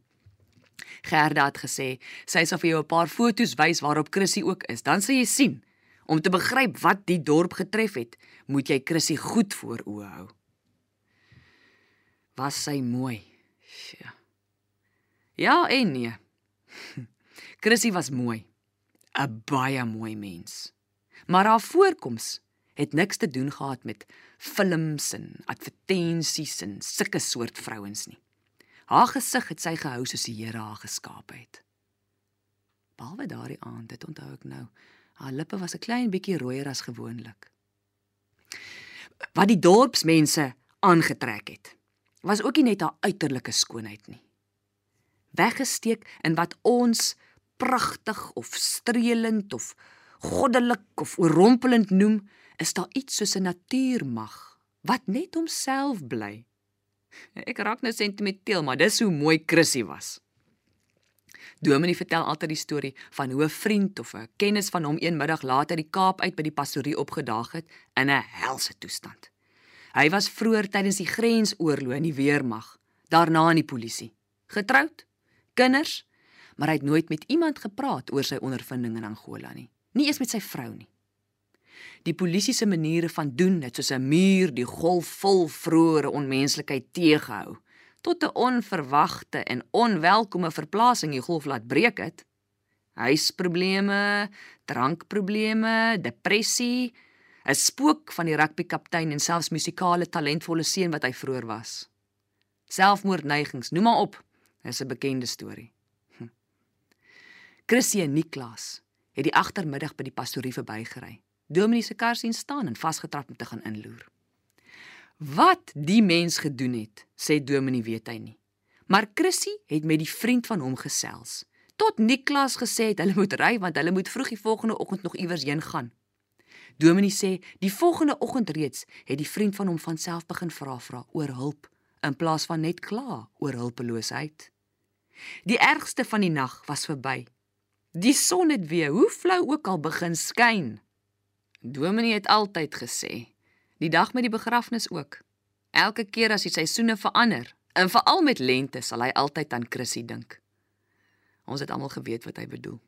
Gerda 1.11 1.50
het 1.50 1.59
gesê 1.67 1.97
sy 2.31 2.47
sal 2.47 2.62
vir 2.62 2.76
jou 2.76 2.83
'n 2.83 2.93
paar 2.95 3.11
foto's 3.11 3.59
wys 3.59 3.83
waarop 3.83 4.14
Chrissy 4.14 4.43
ook 4.43 4.62
is. 4.71 4.83
Dan 4.83 5.02
sal 5.02 5.19
jy 5.19 5.25
sien. 5.25 5.64
Om 6.09 6.21
te 6.25 6.33
begryp 6.33 6.79
wat 6.81 7.05
die 7.09 7.21
dorp 7.21 7.59
getref 7.59 7.99
het, 8.00 8.17
moet 8.49 8.71
jy 8.73 8.81
Chrissy 8.85 9.19
goed 9.21 9.53
voor 9.55 9.83
oë 9.85 10.07
hou. 10.09 10.27
Was 12.41 12.62
sy 12.65 12.79
mooi? 12.81 13.19
Ja. 13.99 14.15
Ja 15.37 15.57
en 15.69 15.93
nee. 15.93 16.15
Chrissy 17.62 17.93
was 17.93 18.11
mooi. 18.11 18.47
'n 19.19 19.43
Baie 19.45 19.85
mooi 19.85 20.17
mens. 20.17 20.73
Maar 21.27 21.47
haar 21.47 21.61
voorkoms 21.61 22.41
het 22.75 22.93
niks 22.93 23.17
te 23.17 23.29
doen 23.29 23.53
gehad 23.53 23.85
met 23.85 24.07
films 24.38 25.12
en 25.12 25.33
advertensies 25.45 26.61
en 26.61 26.81
sulke 26.81 27.19
soort 27.19 27.59
vrouens 27.59 28.07
nie. 28.07 28.19
Haar 28.87 29.07
gesig 29.07 29.49
het 29.49 29.61
sy 29.61 29.75
gehou 29.77 30.07
soos 30.07 30.25
die 30.25 30.37
Here 30.38 30.59
haar 30.59 30.79
geskaap 30.81 31.35
het. 31.35 31.62
Behalwe 32.97 33.27
daardie 33.27 33.61
aand, 33.61 33.88
dit 33.88 34.05
onthou 34.07 34.33
ek 34.33 34.45
nou, 34.45 34.65
haar 35.18 35.34
lippe 35.34 35.58
was 35.58 35.75
'n 35.75 35.84
klein 35.87 36.10
bietjie 36.10 36.38
rooier 36.38 36.68
as 36.68 36.87
gewoonlik. 36.87 37.50
Wat 39.34 39.48
die 39.48 39.58
dorpsmense 39.58 40.54
aangetrek 40.78 41.48
het, 41.48 41.76
was 42.22 42.42
ook 42.42 42.56
nie 42.56 42.64
net 42.70 42.80
haar 42.80 42.96
uiterlike 43.00 43.52
skoonheid 43.52 44.06
nie. 44.06 44.22
Weggesteek 45.30 46.06
in 46.22 46.34
wat 46.34 46.56
ons 46.62 47.16
pragtig 47.56 48.32
of 48.32 48.46
streelend 48.54 49.52
of 49.52 49.75
goddelik 50.18 51.00
of 51.00 51.18
oorrompelend 51.18 51.90
noem, 51.90 52.28
is 52.56 52.72
daar 52.72 52.90
iets 52.92 53.16
soos 53.16 53.34
'n 53.34 53.42
natuurmag 53.42 54.60
wat 54.80 55.06
net 55.06 55.34
homself 55.34 56.06
bly. 56.06 56.44
Ek 57.34 57.58
raak 57.58 57.80
nou 57.80 57.92
sentimenteel, 57.92 58.62
maar 58.62 58.76
dis 58.76 59.00
hoe 59.00 59.10
mooi 59.10 59.42
Chrissy 59.46 59.84
was. 59.84 60.20
Dominee 61.61 61.97
vertel 61.97 62.25
altyd 62.25 62.49
die 62.49 62.59
storie 62.59 62.95
van 63.11 63.31
hoe 63.31 63.45
'n 63.45 63.49
vriend 63.49 63.99
of 63.99 64.14
'n 64.14 64.28
kennis 64.37 64.69
van 64.69 64.85
hom 64.85 64.97
een 64.99 65.17
middag 65.17 65.43
later 65.43 65.76
die 65.76 65.88
Kaap 65.90 66.21
uit 66.21 66.35
by 66.35 66.43
die 66.43 66.52
pastorie 66.52 66.99
opgedaag 66.99 67.52
het 67.52 67.67
in 67.95 68.11
'n 68.11 68.25
helse 68.26 68.78
toestand. 68.78 69.31
Hy 69.93 70.11
was 70.11 70.31
vroeër 70.31 70.69
tydens 70.69 70.97
die 70.97 71.07
grensoorlog 71.07 71.93
in 71.93 72.02
die 72.02 72.14
weermag, 72.14 72.76
daarna 73.09 73.50
in 73.50 73.57
die 73.57 73.64
polisie. 73.64 74.12
Getroud, 74.47 75.07
kinders, 75.55 76.07
maar 76.57 76.69
hy 76.69 76.75
het 76.75 76.83
nooit 76.83 77.09
met 77.09 77.25
iemand 77.26 77.59
gepraat 77.59 78.12
oor 78.12 78.25
sy 78.25 78.37
ondervindinge 78.40 78.97
in 78.97 79.05
Angola 79.05 79.52
nie, 79.52 79.71
nie 79.93 80.07
eens 80.07 80.19
met 80.19 80.31
sy 80.31 80.40
vrou 80.40 80.75
nie. 80.75 80.88
Die 82.02 82.14
polisie 82.14 82.55
se 82.55 82.67
maniere 82.67 83.09
van 83.09 83.31
doen 83.37 83.62
het 83.62 83.76
soos 83.76 83.90
'n 83.90 84.09
muur 84.09 84.55
die 84.55 84.64
golf 84.64 85.07
vol 85.07 85.49
vroeëre 85.49 86.11
onmenslikheid 86.11 86.93
teëgehou 86.93 87.57
tot 88.00 88.23
'n 88.25 88.35
onverwagte 88.35 89.38
en 89.38 89.67
onwelkome 89.71 90.50
verplasing 90.50 91.12
die 91.12 91.21
golf 91.21 91.45
laat 91.45 91.67
breek 91.67 91.99
het. 91.99 92.25
Huisprobleme, 92.93 94.31
drankprobleme, 94.64 95.99
depressie, 96.00 96.95
'n 97.45 97.55
spook 97.55 98.12
van 98.12 98.26
die 98.26 98.37
rugbykaptein 98.37 99.11
en 99.11 99.21
selfs 99.21 99.49
musikale 99.49 100.09
talentvolle 100.09 100.62
seun 100.62 100.90
wat 100.90 101.02
hy 101.02 101.12
vroeër 101.12 101.47
was. 101.47 101.88
Selfmoordneigings, 102.69 103.71
noem 103.71 103.83
maar 103.83 104.00
op, 104.05 104.25
is 104.62 104.81
'n 104.81 104.87
bekende 104.87 105.26
storie. 105.26 105.73
Hm. 106.17 106.28
Chrissy 107.67 108.00
en 108.00 108.12
Niklas 108.12 108.83
het 109.12 109.25
die 109.25 109.35
agtermiddag 109.35 109.95
by 109.95 110.02
die 110.02 110.12
pastorie 110.12 110.52
verbygery. 110.52 111.21
Dominee 111.47 111.83
se 111.83 111.95
kar 111.95 112.17
sien 112.17 112.33
staan 112.33 112.67
en 112.67 112.76
vasgetrap 112.76 113.28
om 113.28 113.37
te 113.37 113.45
gaan 113.45 113.62
inloer. 113.62 114.07
Wat 115.18 115.72
die 115.75 116.02
mens 116.02 116.38
gedoen 116.38 116.76
het, 116.78 117.02
sê 117.18 117.40
Dominee 117.42 117.82
weet 117.82 118.06
hy 118.06 118.18
nie. 118.22 118.37
Maar 118.87 119.08
Chrissy 119.18 119.50
het 119.66 119.84
met 119.84 119.98
die 119.98 120.10
vriend 120.10 120.46
van 120.46 120.60
hom 120.62 120.76
gesels. 120.78 121.42
Tot 121.75 121.98
Niklas 121.98 122.54
gesê 122.60 122.92
het 122.92 123.00
hulle 123.02 123.16
moet 123.16 123.34
ry 123.40 123.56
want 123.58 123.76
hulle 123.76 123.90
moet 123.90 124.08
vroeg 124.08 124.30
die 124.30 124.38
volgende 124.38 124.76
oggend 124.78 125.02
nog 125.02 125.16
iewers 125.18 125.42
heen 125.42 125.62
gaan. 125.62 125.90
Dominee 126.78 127.10
sê 127.10 127.30
die 127.58 127.72
volgende 127.72 128.14
oggend 128.22 128.50
reeds 128.54 128.84
het 129.04 129.18
die 129.18 129.26
vriend 129.26 129.58
van 129.58 129.66
hom 129.66 129.78
van 129.82 129.98
self 129.98 130.26
begin 130.26 130.54
vra 130.54 130.78
vra 130.78 131.02
oor 131.10 131.34
hulp 131.34 131.66
in 132.06 132.14
plaas 132.14 132.46
van 132.46 132.62
net 132.62 132.78
kla 132.80 133.25
oor 133.42 133.58
hulpeloosheid. 133.58 134.50
Die 135.42 135.58
ergste 135.58 136.04
van 136.06 136.22
die 136.22 136.30
nag 136.30 136.60
was 136.70 136.87
verby. 136.87 137.25
Die 137.90 138.14
son 138.14 138.54
het 138.54 138.68
weer, 138.70 138.94
hoe 138.94 139.10
flou 139.10 139.40
ook 139.50 139.66
al 139.66 139.80
begin 139.82 140.14
skyn. 140.14 140.78
Dominee 141.58 142.14
het 142.14 142.30
altyd 142.30 142.78
gesê, 142.78 143.26
die 143.78 143.90
dag 143.90 144.12
met 144.12 144.26
die 144.26 144.32
begrafnis 144.32 144.90
ook. 144.90 145.20
Elke 145.70 146.04
keer 146.04 146.32
as 146.32 146.42
die 146.47 146.52
seisoene 146.52 146.97
verander, 146.97 147.54
en 147.78 147.90
veral 147.90 148.23
met 148.26 148.38
lente, 148.38 148.82
sal 148.82 149.04
hy 149.06 149.11
altyd 149.14 149.52
aan 149.54 149.66
Chrissy 149.70 150.02
dink. 150.04 150.40
Ons 151.49 151.62
het 151.64 151.70
almal 151.70 151.92
geweet 151.92 152.26
wat 152.28 152.40
hy 152.40 152.47
bedoel. 152.50 152.78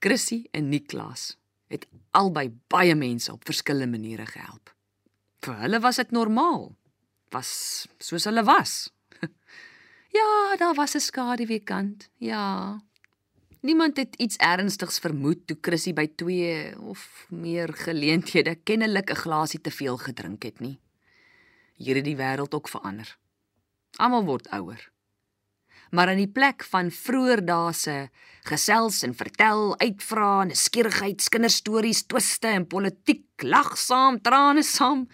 Chrissy 0.00 0.46
en 0.56 0.70
Niklas 0.72 1.34
het 1.70 1.86
albei 2.16 2.48
baie 2.72 2.96
mense 2.98 3.32
op 3.32 3.46
verskillende 3.46 3.98
maniere 3.98 4.26
gehelp. 4.26 4.72
Vir 5.44 5.60
hulle 5.62 5.80
was 5.80 6.00
dit 6.00 6.10
normaal. 6.10 6.70
Was 7.30 7.50
soos 8.02 8.26
hulle 8.30 8.44
was. 8.44 8.88
Ja, 10.10 10.56
daar 10.58 10.74
was 10.74 10.94
'n 10.94 11.00
skaduweekant. 11.00 12.10
Ja, 12.18 12.82
Niemand 13.60 13.96
het 13.96 14.14
iets 14.16 14.36
ernstigs 14.40 14.98
vermoed 14.98 15.42
toe 15.46 15.56
Chrissy 15.60 15.92
by 15.92 16.06
2 16.16 16.78
of 16.80 17.26
meer 17.28 17.68
geleenthede 17.76 18.54
kennelik 18.54 19.10
'n 19.10 19.22
glasie 19.24 19.60
te 19.60 19.70
veel 19.70 19.96
gedrink 19.96 20.42
het 20.42 20.60
nie. 20.60 20.78
Hier 21.76 21.94
het 21.94 22.04
die 22.04 22.16
wêreld 22.16 22.54
ook 22.54 22.68
verander. 22.68 23.18
Almal 23.96 24.24
word 24.24 24.48
ouer. 24.48 24.90
Maar 25.90 26.10
in 26.10 26.16
die 26.16 26.32
plek 26.32 26.64
van 26.64 26.90
vroeër 26.90 27.44
dae 27.44 27.72
se 27.72 28.08
gesels 28.42 29.02
en 29.02 29.14
vertel, 29.14 29.78
uitvra 29.78 30.42
en 30.42 30.56
skierigheid, 30.56 31.28
kinderstories, 31.28 32.02
twiste 32.06 32.46
en 32.46 32.66
politiek, 32.66 33.42
lag 33.42 33.78
saam, 33.78 34.20
trane 34.20 34.62
saam, 34.62 35.08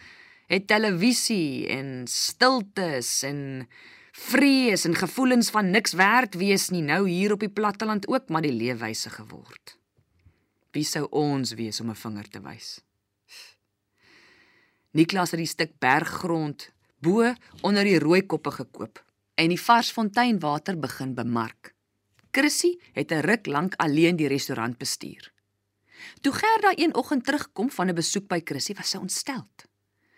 het 0.46 0.66
televisie 0.66 1.66
en 1.68 2.06
stiltes 2.06 3.22
en 3.22 3.68
vrees 4.16 4.84
en 4.84 4.94
gevoelens 4.96 5.50
van 5.50 5.70
niks 5.70 5.92
werd 5.92 6.34
wees 6.34 6.70
nie 6.72 6.82
nou 6.82 7.04
hier 7.08 7.32
op 7.32 7.40
die 7.44 7.52
platteland 7.52 8.08
ook 8.08 8.28
maar 8.28 8.42
die 8.42 8.54
leefwyse 8.54 9.10
geword. 9.10 9.76
Wie 10.72 10.84
sou 10.84 11.06
ons 11.10 11.54
wees 11.54 11.80
om 11.80 11.90
'n 11.90 12.02
vinger 12.04 12.28
te 12.28 12.40
wys? 12.40 12.80
Niklas 14.90 15.30
het 15.30 15.38
die 15.38 15.46
stuk 15.46 15.78
berggrond 15.78 16.72
bo 16.98 17.34
onder 17.60 17.84
die 17.84 17.98
rooi 17.98 18.22
koppe 18.26 18.50
gekoop 18.50 19.04
en 19.34 19.48
die 19.48 19.60
vars 19.60 19.90
fonteinwater 19.92 20.78
begin 20.78 21.14
bemark. 21.14 21.74
Chrissy 22.32 22.78
het 22.92 23.12
'n 23.12 23.20
ruk 23.20 23.46
lank 23.46 23.74
alleen 23.76 24.16
die 24.16 24.28
restaurant 24.28 24.78
bestuur. 24.78 25.32
Toe 26.20 26.32
Gerda 26.32 26.72
een 26.74 26.94
oggend 26.94 27.24
terugkom 27.24 27.70
van 27.70 27.88
'n 27.88 27.94
besoek 27.94 28.26
by 28.28 28.40
Chrissy, 28.44 28.74
was 28.74 28.90
sy 28.90 28.96
ontsteld. 28.96 29.64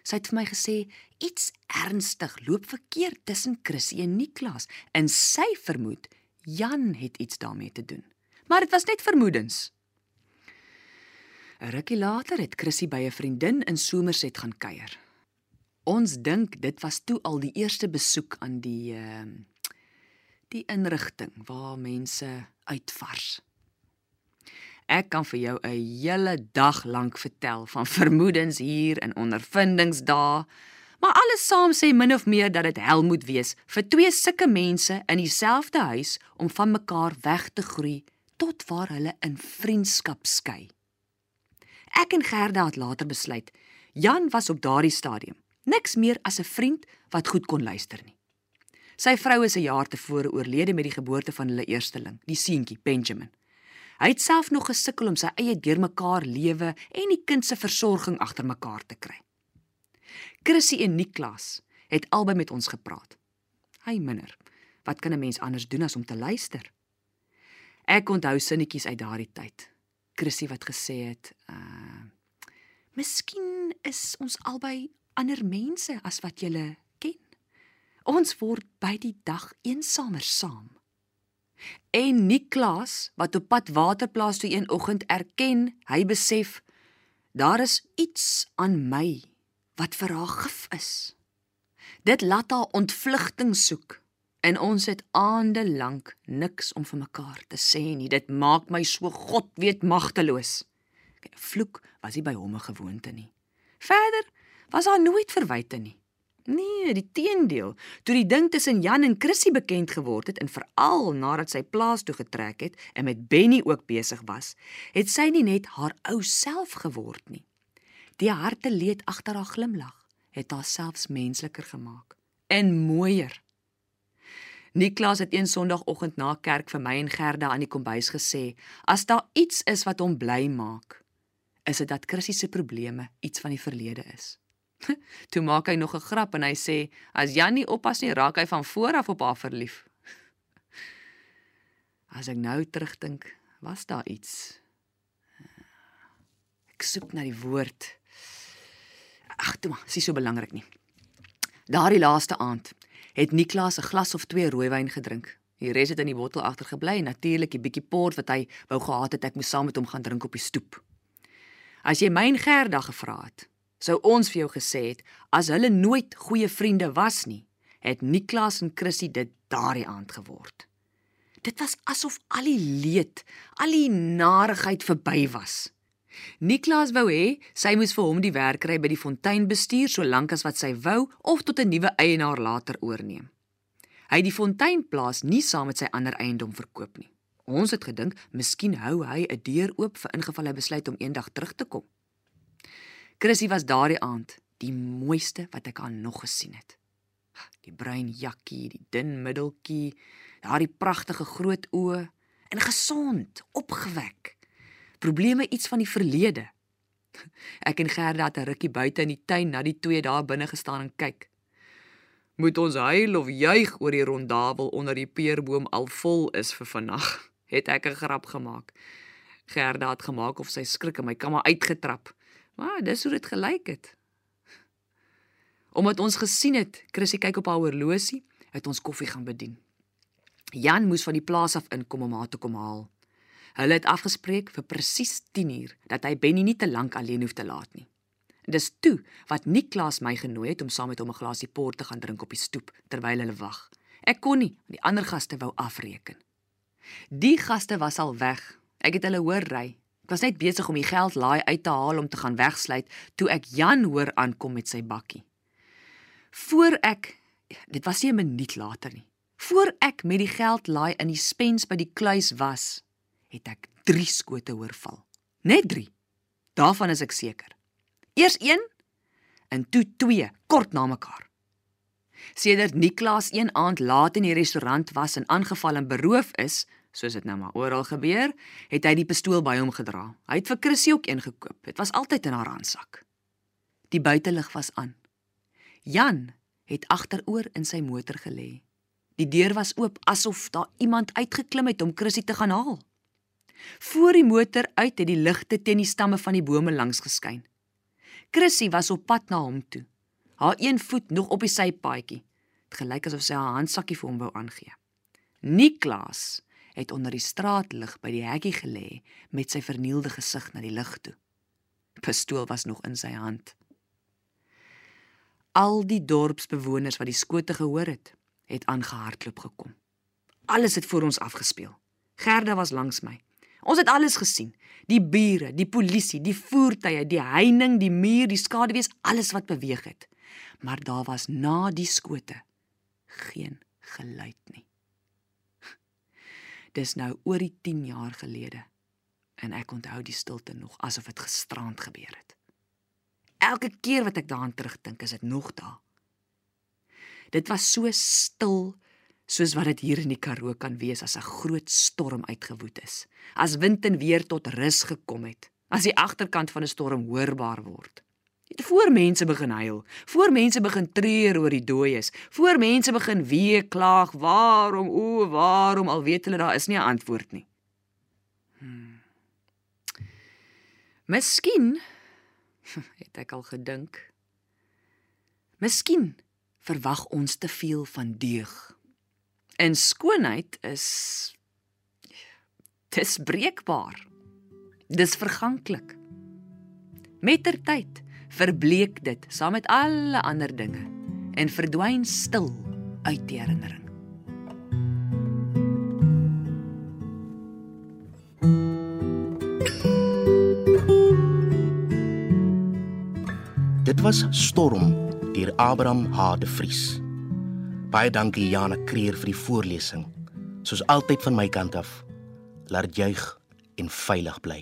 Sy 0.08 0.16
het 0.16 0.30
vir 0.30 0.38
my 0.38 0.44
gesê 0.48 0.76
iets 1.20 1.50
ernstig 1.84 2.32
loop 2.46 2.64
verkeerd 2.64 3.20
tussen 3.28 3.58
Chrissy 3.62 4.00
en 4.00 4.14
Niklas 4.16 4.64
en 4.96 5.10
sy 5.12 5.44
vermoed 5.66 6.08
Jan 6.48 6.94
het 6.96 7.18
iets 7.20 7.36
daarmee 7.36 7.72
te 7.72 7.84
doen. 7.84 8.04
Maar 8.48 8.64
dit 8.64 8.72
was 8.72 8.88
net 8.88 9.02
vermoedens. 9.04 9.72
'n 11.60 11.74
Rukkie 11.74 11.98
later 11.98 12.38
het 12.38 12.54
Chrissy 12.56 12.88
by 12.88 13.04
'n 13.04 13.12
vriendin 13.12 13.62
in 13.62 13.76
Somerset 13.76 14.38
gaan 14.38 14.56
kuier. 14.58 14.98
Ons 15.84 16.16
dink 16.22 16.60
dit 16.62 16.80
was 16.80 17.00
toe 17.04 17.20
al 17.22 17.40
die 17.40 17.52
eerste 17.52 17.88
besoek 17.88 18.36
aan 18.38 18.60
die 18.60 18.94
uh 18.94 19.26
die 20.48 20.64
inrigting 20.66 21.32
waar 21.44 21.78
mense 21.78 22.46
uitvars. 22.64 23.40
Ek 24.88 25.11
kan 25.12 25.25
vir 25.25 25.38
jou 25.38 25.59
'n 25.62 25.76
hele 26.00 26.38
dag 26.52 26.85
lank 26.85 27.18
vertel 27.18 27.66
van 27.66 27.87
vermoedens 27.87 28.59
hier 28.59 28.99
en 28.99 29.16
ondervindings 29.16 30.00
daar, 30.00 30.47
maar 31.00 31.12
alles 31.12 31.47
saam 31.47 31.73
sê 31.73 31.92
min 31.92 32.14
of 32.14 32.26
meer 32.26 32.52
dat 32.52 32.62
dit 32.62 32.76
hel 32.76 33.04
moet 33.04 33.25
wees 33.25 33.54
vir 33.66 33.88
twee 33.88 34.11
sulke 34.11 34.49
mense 34.49 35.02
in 35.07 35.16
dieselfde 35.16 35.80
huis 35.80 36.18
om 36.37 36.50
van 36.50 36.71
mekaar 36.71 37.12
weg 37.21 37.49
te 37.49 37.62
groei 37.62 38.04
tot 38.37 38.64
waar 38.66 38.88
hulle 38.88 39.16
in 39.21 39.37
vriendskap 39.37 40.26
skei. 40.26 40.68
Ek 42.00 42.12
en 42.12 42.25
Gerda 42.25 42.64
het 42.64 42.76
later 42.76 43.07
besluit 43.07 43.50
Jan 43.92 44.28
was 44.30 44.50
op 44.50 44.61
daardie 44.61 44.90
stadium 44.90 45.37
niks 45.64 45.97
meer 45.97 46.18
as 46.23 46.38
'n 46.38 46.45
vriend 46.45 46.87
wat 47.11 47.28
goed 47.28 47.47
kon 47.47 47.62
luister 47.62 48.00
nie. 48.04 48.16
Sy 48.97 49.16
vrou 49.16 49.45
is 49.45 49.57
'n 49.57 49.62
jaar 49.62 49.87
tevore 49.87 50.33
oorlede 50.33 50.75
met 50.75 50.85
die 50.85 50.92
geboorte 50.92 51.33
van 51.33 51.49
hulle 51.49 51.64
eersteling, 51.64 52.21
die 52.25 52.37
seentjie 52.37 52.78
Benjamin. 52.83 53.30
Hy 53.98 54.12
het 54.12 54.22
self 54.22 54.50
nog 54.54 54.68
gesukkel 54.70 55.10
om 55.10 55.16
sy 55.18 55.30
eie 55.34 55.56
deurmekaar 55.58 56.22
lewe 56.22 56.74
en 56.74 57.10
die 57.10 57.22
kind 57.26 57.46
se 57.46 57.56
versorging 57.58 58.18
agter 58.22 58.46
mekaar 58.46 58.84
te 58.86 58.94
kry. 58.94 59.16
Chrissy 60.46 60.78
en 60.84 60.94
Niklas 60.94 61.60
het 61.90 62.06
albei 62.14 62.36
met 62.38 62.52
ons 62.54 62.70
gepraat. 62.70 63.16
Hy 63.88 63.98
minder. 63.98 64.36
Wat 64.84 65.00
kan 65.00 65.12
'n 65.12 65.18
mens 65.18 65.40
anders 65.40 65.68
doen 65.68 65.82
as 65.82 65.96
om 65.96 66.04
te 66.04 66.16
luister? 66.16 66.72
Ek 67.84 68.08
onthou 68.08 68.38
sinnetjies 68.38 68.86
uit 68.86 68.98
daardie 68.98 69.30
tyd. 69.32 69.70
Chrissy 70.14 70.46
wat 70.46 70.64
gesê 70.64 71.08
het, 71.08 71.32
uh 71.48 72.06
Miskien 72.92 73.74
is 73.82 74.16
ons 74.18 74.38
albei 74.42 74.90
ander 75.14 75.44
mense 75.44 76.00
as 76.02 76.18
wat 76.20 76.40
jy 76.40 76.76
ken. 76.98 77.18
Ons 78.04 78.38
word 78.38 78.66
by 78.80 78.96
die 78.98 79.14
dag 79.22 79.52
eensamer 79.62 80.20
saam. 80.20 80.77
En 81.90 82.26
Niklas 82.26 83.10
wat 83.14 83.34
op 83.34 83.48
pad 83.48 83.68
waterplaas 83.68 84.38
toe 84.38 84.50
een 84.50 84.70
oggend 84.70 85.04
erken, 85.06 85.76
hy 85.84 86.04
besef 86.04 86.62
daar 87.32 87.60
is 87.60 87.86
iets 87.94 88.50
aan 88.54 88.88
my 88.88 89.22
wat 89.78 89.94
vir 89.94 90.12
haar 90.12 90.35
gif 90.42 90.66
is. 90.74 90.90
Dit 92.02 92.20
laat 92.20 92.50
haar 92.50 92.70
ontvlugting 92.74 93.56
soek 93.56 94.00
en 94.40 94.59
ons 94.59 94.87
het 94.87 95.02
aande 95.11 95.64
lank 95.68 96.16
niks 96.24 96.72
om 96.72 96.85
vir 96.87 96.98
mekaar 96.98 97.42
te 97.48 97.59
sê 97.59 97.83
nie. 97.94 98.09
Dit 98.09 98.28
maak 98.28 98.70
my 98.70 98.83
so 98.83 99.11
God 99.11 99.50
weet 99.54 99.83
magteloos. 99.83 100.62
Vloek 101.35 101.83
was 102.02 102.14
nie 102.14 102.22
by 102.22 102.35
hom 102.35 102.54
'n 102.54 102.66
gewoonte 102.70 103.11
nie. 103.12 103.30
Verder 103.78 104.24
was 104.70 104.85
daar 104.85 105.02
nooit 105.02 105.33
verwyte 105.33 105.76
nie. 105.76 105.96
Nee, 106.48 106.94
die 106.96 107.04
teendeel. 107.12 107.74
Toe 108.08 108.14
die 108.16 108.26
ding 108.26 108.46
tussen 108.48 108.80
Jan 108.80 109.04
en 109.04 109.18
Chrissy 109.20 109.50
bekend 109.52 109.90
geword 109.92 110.30
het 110.30 110.38
en 110.40 110.48
veral 110.48 111.11
nadat 111.12 111.52
sy 111.52 111.61
plaas 111.61 112.06
toe 112.08 112.14
getrek 112.16 112.64
het 112.64 112.78
en 112.96 113.04
met 113.04 113.26
Benny 113.28 113.61
ook 113.64 113.84
besig 113.90 114.22
was, 114.24 114.54
het 114.96 115.12
sy 115.12 115.28
nie 115.34 115.44
net 115.44 115.68
haar 115.76 115.92
ou 116.08 116.22
self 116.24 116.72
geword 116.80 117.20
nie. 117.28 117.44
Die 118.16 118.32
harteleed 118.32 119.04
agter 119.04 119.37
haar 119.37 119.52
glimlag 119.52 119.94
het 120.32 120.50
haar 120.54 120.64
selfs 120.64 121.11
mensliker 121.12 121.68
gemaak 121.68 122.16
en 122.48 122.72
mooier. 122.87 123.42
Niklas 124.72 125.18
het 125.18 125.34
een 125.34 125.46
Sondagoggend 125.46 126.16
na 126.16 126.32
kerk 126.40 126.72
vir 126.72 126.80
my 126.80 126.96
en 127.02 127.12
Gerda 127.12 127.52
aan 127.52 127.64
die 127.64 127.68
kombuis 127.68 128.08
gesê: 128.14 128.56
"As 128.84 129.04
daar 129.04 129.28
iets 129.32 129.62
is 129.68 129.84
wat 129.84 130.00
hom 130.00 130.16
bly 130.16 130.46
maak, 130.48 131.02
is 131.64 131.76
dit 131.76 131.88
dat 131.88 132.08
Chrissy 132.08 132.32
se 132.32 132.48
probleme 132.48 133.11
iets 133.20 133.40
van 133.40 133.50
die 133.50 133.61
verlede 133.61 134.04
is." 134.14 134.38
Toe 135.31 135.42
maak 135.42 135.68
hy 135.68 135.77
nog 135.77 135.94
'n 135.94 136.01
grap 136.01 136.35
en 136.35 136.42
hy 136.42 136.55
sê 136.55 136.90
as 137.12 137.35
Jan 137.35 137.55
nie 137.55 137.66
oppas 137.66 138.01
nie, 138.01 138.12
raak 138.12 138.37
hy 138.37 138.46
van 138.46 138.64
voor 138.64 138.94
af 138.94 139.09
op 139.09 139.20
haar 139.20 139.37
verlief. 139.37 139.85
As 142.16 142.29
ek 142.29 142.37
nou 142.37 142.64
terugdink, 142.64 143.27
was 143.61 143.87
daar 143.87 144.07
iets. 144.07 144.61
Ek 146.74 146.83
soek 146.83 147.12
na 147.12 147.22
die 147.22 147.35
woord. 147.35 147.98
Ag, 149.37 149.57
toe 149.59 149.70
maar, 149.70 149.85
dis 149.87 150.05
so 150.05 150.12
belangrik 150.12 150.53
nie. 150.53 150.64
Daardie 151.66 151.98
laaste 151.98 152.38
aand 152.38 152.72
het 153.18 153.33
Niklas 153.33 153.79
'n 153.79 153.88
glas 153.90 154.14
of 154.14 154.24
twee 154.24 154.51
rooiwyn 154.51 154.90
gedrink. 154.90 155.38
Die 155.59 155.72
res 155.72 155.88
het 155.88 155.98
in 155.98 156.07
die 156.07 156.14
bottel 156.14 156.42
agtergebly 156.42 156.98
en 156.98 157.05
natuurlik 157.05 157.55
'n 157.55 157.61
bietjie 157.61 157.83
port 157.83 158.14
wat 158.14 158.29
hy 158.29 158.48
wou 158.68 158.81
gehad 158.81 159.12
het 159.12 159.24
ek 159.24 159.35
moes 159.35 159.48
saam 159.48 159.64
met 159.64 159.77
hom 159.77 159.87
gaan 159.87 160.03
drink 160.03 160.24
op 160.24 160.33
die 160.33 160.40
stoep. 160.40 160.83
As 161.83 161.98
jy 161.98 162.11
my 162.11 162.27
en 162.29 162.38
Gerda 162.38 162.81
gevra 162.81 163.24
het, 163.24 163.48
sou 163.78 163.98
ons 164.02 164.30
vir 164.30 164.44
jou 164.44 164.50
gesê 164.56 164.82
het 164.92 165.02
as 165.30 165.50
hulle 165.52 165.70
nooit 165.70 166.14
goeie 166.14 166.48
vriende 166.48 166.92
was 166.92 167.24
nie, 167.26 167.44
het 167.80 168.02
Niklas 168.02 168.62
en 168.62 168.72
Chrissy 168.74 169.08
dit 169.10 169.30
daardie 169.48 169.86
aand 169.86 170.12
geword. 170.12 170.66
Dit 171.42 171.60
was 171.62 171.76
asof 171.84 172.18
al 172.34 172.48
die 172.50 172.58
leed, 172.82 173.24
al 173.62 173.72
die 173.72 173.90
narigheid 173.90 174.82
verby 174.84 175.28
was. 175.30 175.70
Niklas 176.42 176.92
wou 176.96 177.06
hê 177.10 177.38
sy 177.54 177.74
moes 177.78 177.94
vir 177.94 178.06
hom 178.08 178.22
die 178.24 178.34
werk 178.34 178.64
kry 178.64 178.78
by 178.82 178.90
die 178.90 178.98
fontein 178.98 179.46
bestuur 179.50 179.90
solank 179.92 180.34
as 180.34 180.44
wat 180.46 180.58
sy 180.58 180.72
wou 180.86 181.06
of 181.22 181.44
tot 181.46 181.60
'n 181.60 181.70
nuwe 181.70 181.90
eienaar 181.96 182.40
later 182.42 182.76
oorneem. 182.80 183.30
Hy 184.10 184.16
het 184.16 184.24
die 184.24 184.32
fonteinplaas 184.32 185.22
nie 185.22 185.42
saam 185.42 185.66
met 185.68 185.78
sy 185.78 185.88
ander 185.92 186.14
eiendom 186.16 186.52
verkoop 186.52 186.98
nie. 186.98 187.10
Ons 187.44 187.70
het 187.70 187.84
gedink 187.84 188.14
miskien 188.32 188.74
hou 188.74 189.04
hy 189.04 189.26
'n 189.28 189.40
deur 189.42 189.70
oop 189.76 189.96
vir 189.96 190.10
ingeval 190.14 190.46
hy 190.46 190.52
besluit 190.52 190.88
om 190.88 190.96
eendag 190.98 191.28
terug 191.32 191.54
te 191.54 191.64
kom. 191.64 191.84
Chrissy 193.18 193.48
was 193.50 193.64
daardie 193.66 193.98
aand 193.98 194.37
die 194.62 194.70
mooiste 194.70 195.48
wat 195.50 195.66
ek 195.66 195.81
haar 195.83 195.90
nog 195.90 196.20
gesien 196.22 196.52
het. 196.54 196.76
Die 197.66 197.74
bruin 197.74 198.12
jakkie, 198.14 198.68
die 198.70 198.85
dun 198.94 199.16
middeltjie, 199.24 199.96
daardie 200.44 200.70
pragtige 200.70 201.26
groot 201.26 201.66
oë 201.74 202.04
en 202.54 202.61
gesond, 202.62 203.42
opgewek. 203.59 204.37
Probleme 205.02 205.48
iets 205.50 205.66
van 205.66 205.83
die 205.83 205.88
verlede. 205.90 206.44
Ek 207.66 207.83
en 207.83 207.90
Gerda 207.90 208.28
het 208.31 208.38
'n 208.38 208.46
rukkie 208.46 208.70
buite 208.70 209.02
in 209.02 209.09
die 209.09 209.22
tuin 209.26 209.50
na 209.50 209.62
die 209.62 209.78
twee 209.81 210.02
daar 210.02 210.24
binne 210.24 210.46
gestaan 210.46 210.81
en 210.81 210.92
kyk. 210.96 211.28
Moet 212.37 212.59
ons 212.59 212.74
huil 212.74 213.16
of 213.18 213.26
juig 213.28 213.81
oor 213.81 213.90
die 213.90 214.04
rondawel 214.04 214.68
onder 214.68 214.94
die 214.94 215.07
peerboom 215.07 215.66
al 215.66 215.87
vol 215.87 216.31
is 216.31 216.54
vir 216.54 216.66
vannag? 216.66 217.31
Het 217.52 217.68
ek 217.68 217.87
'n 217.87 217.94
grap 217.94 218.26
gemaak. 218.26 218.72
Gerda 219.46 219.90
het 219.90 220.02
gemaak 220.02 220.38
of 220.38 220.48
sy 220.48 220.62
skrik 220.62 220.98
en 220.98 221.04
my 221.04 221.14
kamma 221.14 221.42
uitgetrap. 221.42 222.14
Maar 222.59 222.83
dis 222.83 223.03
hoe 223.03 223.12
dit 223.12 223.27
gelyk 223.27 223.66
het. 223.66 223.94
Omdat 225.79 226.01
ons 226.01 226.16
gesien 226.18 226.57
het, 226.59 226.83
Chrissy 226.90 227.21
kyk 227.23 227.38
op 227.38 227.47
haar 227.47 227.62
horlosie, 227.62 228.25
het 228.51 228.66
ons 228.66 228.81
koffie 228.83 229.07
gaan 229.07 229.25
bedien. 229.25 229.55
Jan 230.51 230.88
moes 230.90 231.05
van 231.07 231.14
die 231.14 231.23
plaas 231.23 231.55
af 231.57 231.68
inkom 231.75 232.03
om 232.09 232.16
haar 232.18 232.29
te 232.29 232.40
kom 232.40 232.57
haal. 232.59 232.88
Hulle 233.59 233.79
het 233.79 233.87
afgespreek 233.87 234.51
vir 234.55 234.66
presies 234.66 235.21
10uur 235.38 235.77
dat 235.92 236.07
hy 236.09 236.16
Benny 236.18 236.42
nie 236.47 236.57
te 236.59 236.66
lank 236.71 236.97
alleen 236.99 237.23
hoef 237.23 237.37
te 237.38 237.47
laat 237.47 237.71
nie. 237.79 237.87
Dis 238.49 238.73
toe 238.81 238.97
wat 239.31 239.47
Niklas 239.47 240.01
my 240.01 240.16
genooi 240.16 240.49
het 240.55 240.62
om 240.64 240.73
saam 240.73 240.88
met 240.88 240.99
hom 240.99 241.11
'n 241.11 241.21
glasie 241.21 241.49
port 241.49 241.79
te 241.79 241.85
gaan 241.85 242.01
drink 242.01 242.23
op 242.23 242.31
die 242.31 242.42
stoep 242.42 242.73
terwyl 242.88 243.18
hulle 243.18 243.37
wag. 243.37 243.71
Ek 244.03 244.21
kon 244.21 244.38
nie, 244.38 244.57
die 244.66 244.83
ander 244.83 245.05
gaste 245.05 245.37
wou 245.37 245.53
afreken. 245.55 246.16
Die 247.11 247.38
gaste 247.38 247.79
was 247.79 247.99
al 247.99 248.16
weg. 248.16 248.59
Ek 248.79 248.94
het 248.94 249.03
hulle 249.03 249.21
hoor 249.21 249.42
ry 249.42 249.77
Ek 250.09 250.14
was 250.16 250.23
net 250.25 250.38
besig 250.40 250.64
om 250.73 250.77
die 250.79 250.87
geldlaai 250.88 251.42
uit 251.44 251.62
te 251.66 251.68
haal 251.68 251.99
om 252.01 252.07
te 252.09 252.16
gaan 252.16 252.38
wegsluit 252.40 252.87
toe 253.21 253.27
ek 253.29 253.44
Jan 253.53 253.83
hoor 253.92 254.09
aankom 254.16 254.55
met 254.57 254.71
sy 254.71 254.81
bakkie. 254.81 255.21
Voor 256.49 256.79
ek 256.81 257.11
dit 257.68 257.85
was 257.85 258.01
nie 258.03 258.12
'n 258.12 258.16
minuut 258.16 258.57
later 258.57 258.90
nie. 258.94 259.05
Voor 259.37 259.73
ek 259.85 260.05
met 260.05 260.18
die 260.18 260.33
geldlaai 260.33 260.94
in 260.97 261.09
die 261.09 261.21
spens 261.21 261.66
by 261.66 261.77
die 261.77 261.90
kluis 261.92 262.33
was, 262.40 262.81
het 263.29 263.49
ek 263.49 263.68
3 263.85 264.07
skote 264.07 264.53
hoor 264.53 264.73
val. 264.73 265.05
Net 265.42 265.68
3. 265.68 265.88
Daarvan 266.55 266.88
is 266.88 267.03
ek 267.03 267.12
seker. 267.12 267.53
Eers 268.14 268.38
1 268.40 268.64
en 269.49 269.68
toe 269.68 269.85
2 269.97 270.31
kort 270.47 270.73
na 270.73 270.87
mekaar. 270.87 271.29
Sedert 272.35 272.75
Niklas 272.75 273.33
een 273.33 273.55
aand 273.55 273.79
laat 273.79 274.16
in 274.16 274.23
die 274.23 274.35
restaurant 274.35 274.90
was 274.92 275.16
en 275.16 275.29
aangeval 275.29 275.77
en 275.77 275.88
beroof 275.88 276.31
is, 276.33 276.66
soos 276.92 277.12
dit 277.12 277.24
nou 277.24 277.37
maar 277.38 277.55
oral 277.55 277.85
gebeur, 277.85 278.33
het 278.68 278.85
hy 278.85 278.94
die 278.98 279.07
pistool 279.09 279.42
by 279.44 279.59
hom 279.61 279.70
gedra. 279.74 280.14
Hy 280.31 280.40
het 280.40 280.51
vir 280.51 280.61
Chrissy 280.61 280.94
ook 280.96 281.09
een 281.09 281.20
gekoop. 281.22 281.59
Dit 281.64 281.79
was 281.79 281.92
altyd 281.92 282.27
in 282.27 282.37
haar 282.37 282.51
handsak. 282.51 283.05
Die 283.88 284.01
buitelug 284.01 284.53
was 284.53 284.70
aan. 284.74 284.94
Jan 285.83 286.29
het 286.68 286.85
agteroor 286.92 287.48
in 287.57 287.64
sy 287.64 287.81
motor 287.81 288.18
gelê. 288.20 288.61
Die 289.18 289.29
deur 289.29 289.55
was 289.57 289.72
oop 289.77 289.98
asof 290.07 290.48
daar 290.55 290.68
iemand 290.79 291.14
uitgeklim 291.16 291.66
het 291.66 291.83
om 291.83 291.94
Chrissy 291.94 292.22
te 292.22 292.35
gaan 292.35 292.53
haal. 292.55 292.79
Voor 293.79 294.12
die 294.12 294.24
motor 294.24 294.68
uit 294.74 294.98
het 294.98 295.07
die 295.07 295.16
ligte 295.16 295.62
teen 295.62 295.81
die 295.83 295.88
stamme 295.88 296.18
van 296.18 296.37
die 296.37 296.42
bome 296.42 296.72
langs 296.72 297.01
geskyn. 297.01 297.42
Chrissy 298.31 298.68
was 298.70 298.90
op 298.90 299.07
pad 299.07 299.31
na 299.33 299.40
hom 299.40 299.62
toe. 299.68 299.85
Haar 300.38 300.55
een 300.59 300.79
voet 300.79 301.11
nog 301.11 301.29
op 301.35 301.40
die 301.40 301.51
sypaadjie. 301.51 302.22
Dit 302.68 302.79
gelyk 302.83 303.09
asof 303.09 303.24
sy 303.24 303.35
haar 303.35 303.57
handsakkie 303.57 303.96
vir 303.98 304.11
hom 304.11 304.20
wou 304.20 304.31
aangee. 304.38 304.74
Niklaas 305.40 306.42
het 306.78 306.92
onder 306.94 307.10
die 307.10 307.22
straatlig 307.22 307.96
by 308.04 308.12
die 308.14 308.22
hekkie 308.22 308.54
gelê 308.54 309.00
met 309.34 309.50
sy 309.50 309.62
vernielde 309.66 310.12
gesig 310.14 310.46
na 310.54 310.62
die 310.62 310.74
lig 310.74 310.92
toe. 311.02 311.14
Pistool 311.98 312.46
was 312.46 312.68
nog 312.70 312.82
in 312.86 312.94
sy 312.96 313.10
hand. 313.18 313.56
Al 315.58 315.82
die 315.90 316.04
dorpsbewoners 316.04 317.00
wat 317.00 317.10
die 317.10 317.18
skote 317.18 317.56
gehoor 317.58 317.90
het, 317.90 318.12
het 318.46 318.66
aangehardloop 318.70 319.42
gekom. 319.48 319.74
Alles 320.46 320.78
het 320.78 320.86
voor 320.86 321.08
ons 321.08 321.18
afgespeel. 321.18 321.74
Gerda 322.22 322.54
was 322.54 322.70
langs 322.70 323.02
my. 323.02 323.18
Ons 323.66 323.82
het 323.82 323.90
alles 323.90 324.16
gesien. 324.16 324.54
Die 324.86 325.02
bure, 325.02 325.50
die 325.54 325.66
polisie, 325.66 326.20
die 326.22 326.36
voertuie, 326.36 327.02
die 327.06 327.20
heining, 327.20 327.76
die 327.82 327.92
muur, 327.92 328.30
die 328.30 328.38
skaduwees, 328.38 328.88
alles 329.02 329.34
wat 329.34 329.50
beweeg 329.50 329.82
het. 329.84 330.08
Maar 330.62 330.80
daar 330.80 331.04
was 331.10 331.26
na 331.26 331.70
die 331.74 331.86
skote 331.86 332.38
geen 333.06 333.58
geluid 333.96 334.38
nie. 334.54 334.67
Dis 336.72 336.94
nou 336.94 337.18
oor 337.24 337.38
die 337.38 337.54
10 337.62 337.85
jaar 337.87 338.12
gelede 338.12 338.64
en 339.38 339.52
ek 339.52 339.72
onthou 339.72 340.02
die 340.02 340.14
stilte 340.14 340.54
nog 340.54 340.74
asof 340.83 341.07
dit 341.11 341.20
gisterand 341.20 341.81
gebeur 341.81 342.11
het. 342.11 342.35
Elke 343.38 343.70
keer 343.81 344.04
wat 344.04 344.18
ek 344.18 344.26
daaraan 344.28 344.54
terugdink, 344.54 345.02
is 345.02 345.14
dit 345.14 345.22
nog 345.22 345.52
daar. 345.54 345.78
Dit 347.31 347.48
was 347.48 347.72
so 347.72 347.90
stil 347.94 348.74
soos 349.28 349.54
wat 349.54 349.68
dit 349.70 349.85
hier 349.85 350.00
in 350.02 350.11
die 350.11 350.18
Karoo 350.18 350.54
kan 350.54 350.78
wees 350.81 351.02
as 351.02 351.16
'n 351.16 351.22
groot 351.22 351.70
storm 351.70 352.24
uitgewoed 352.24 352.83
is. 352.83 353.07
As 353.35 353.57
wind 353.57 353.85
en 353.85 353.98
weer 353.98 354.26
tot 354.26 354.46
rus 354.46 354.83
gekom 354.83 355.24
het, 355.24 355.50
as 355.68 355.83
die 355.83 355.96
agterkant 355.96 356.50
van 356.50 356.62
'n 356.62 356.66
storm 356.66 357.07
hoorbaar 357.07 357.62
word. 357.62 358.02
Voor 358.56 358.92
mense 358.92 359.24
begin 359.24 359.50
huil, 359.50 359.84
voor 360.04 360.32
mense 360.32 360.61
begin 360.61 360.92
treur 360.92 361.38
oor 361.38 361.50
die 361.50 361.64
dooies, 361.64 362.11
voor 362.30 362.58
mense 362.58 362.92
begin 362.92 363.24
wee 363.24 363.62
klaag, 363.62 364.12
waarom 364.12 364.88
o, 364.88 365.28
waarom 365.28 365.88
al 365.88 366.02
weet 366.02 366.24
hulle 366.24 366.37
daar 366.37 366.54
is 366.54 366.66
nie 366.66 366.78
'n 366.78 366.88
antwoord 366.96 367.32
nie. 367.32 367.46
Hmm. 368.58 369.00
Miskien 371.04 371.80
het 373.02 373.16
ek 373.16 373.32
al 373.32 373.42
gedink. 373.42 374.12
Miskien 375.58 376.16
verwag 376.58 377.06
ons 377.06 377.37
te 377.37 377.48
veel 377.48 377.84
van 377.84 378.14
deug. 378.18 378.76
En 379.56 379.74
skoonheid 379.74 380.58
is 380.61 380.84
dis 382.88 383.18
breekbaar. 383.24 384.06
Dis 384.87 385.16
verganklik. 385.16 385.96
Mettertyd 387.20 388.02
verbleek 388.38 389.03
dit 389.05 389.27
saam 389.33 389.57
met 389.57 389.66
alle 389.66 390.22
ander 390.22 390.53
dinge 390.57 390.85
en 391.38 391.51
verdwyn 391.51 392.05
stil 392.07 392.51
uit 393.03 393.22
die 393.31 393.40
herinnering. 393.40 393.85
Dit 403.88 404.01
was 404.05 404.27
Storm 404.31 404.92
deur 405.33 405.53
Abraham 405.57 406.07
H 406.12 406.37
de 406.38 406.46
Vries. 406.46 407.01
Baie 407.90 408.11
dankie 408.11 408.51
Jana 408.51 408.77
Kreer 408.85 409.16
vir 409.16 409.33
die 409.33 409.38
voorlesing. 409.46 410.05
Soos 410.62 410.85
altyd 410.92 411.24
van 411.24 411.38
my 411.38 411.48
kant 411.48 411.79
af. 411.79 412.03
Laat 412.68 412.96
juig 412.96 413.22
en 413.81 413.88
veilig 413.88 414.42
bly. 414.44 414.61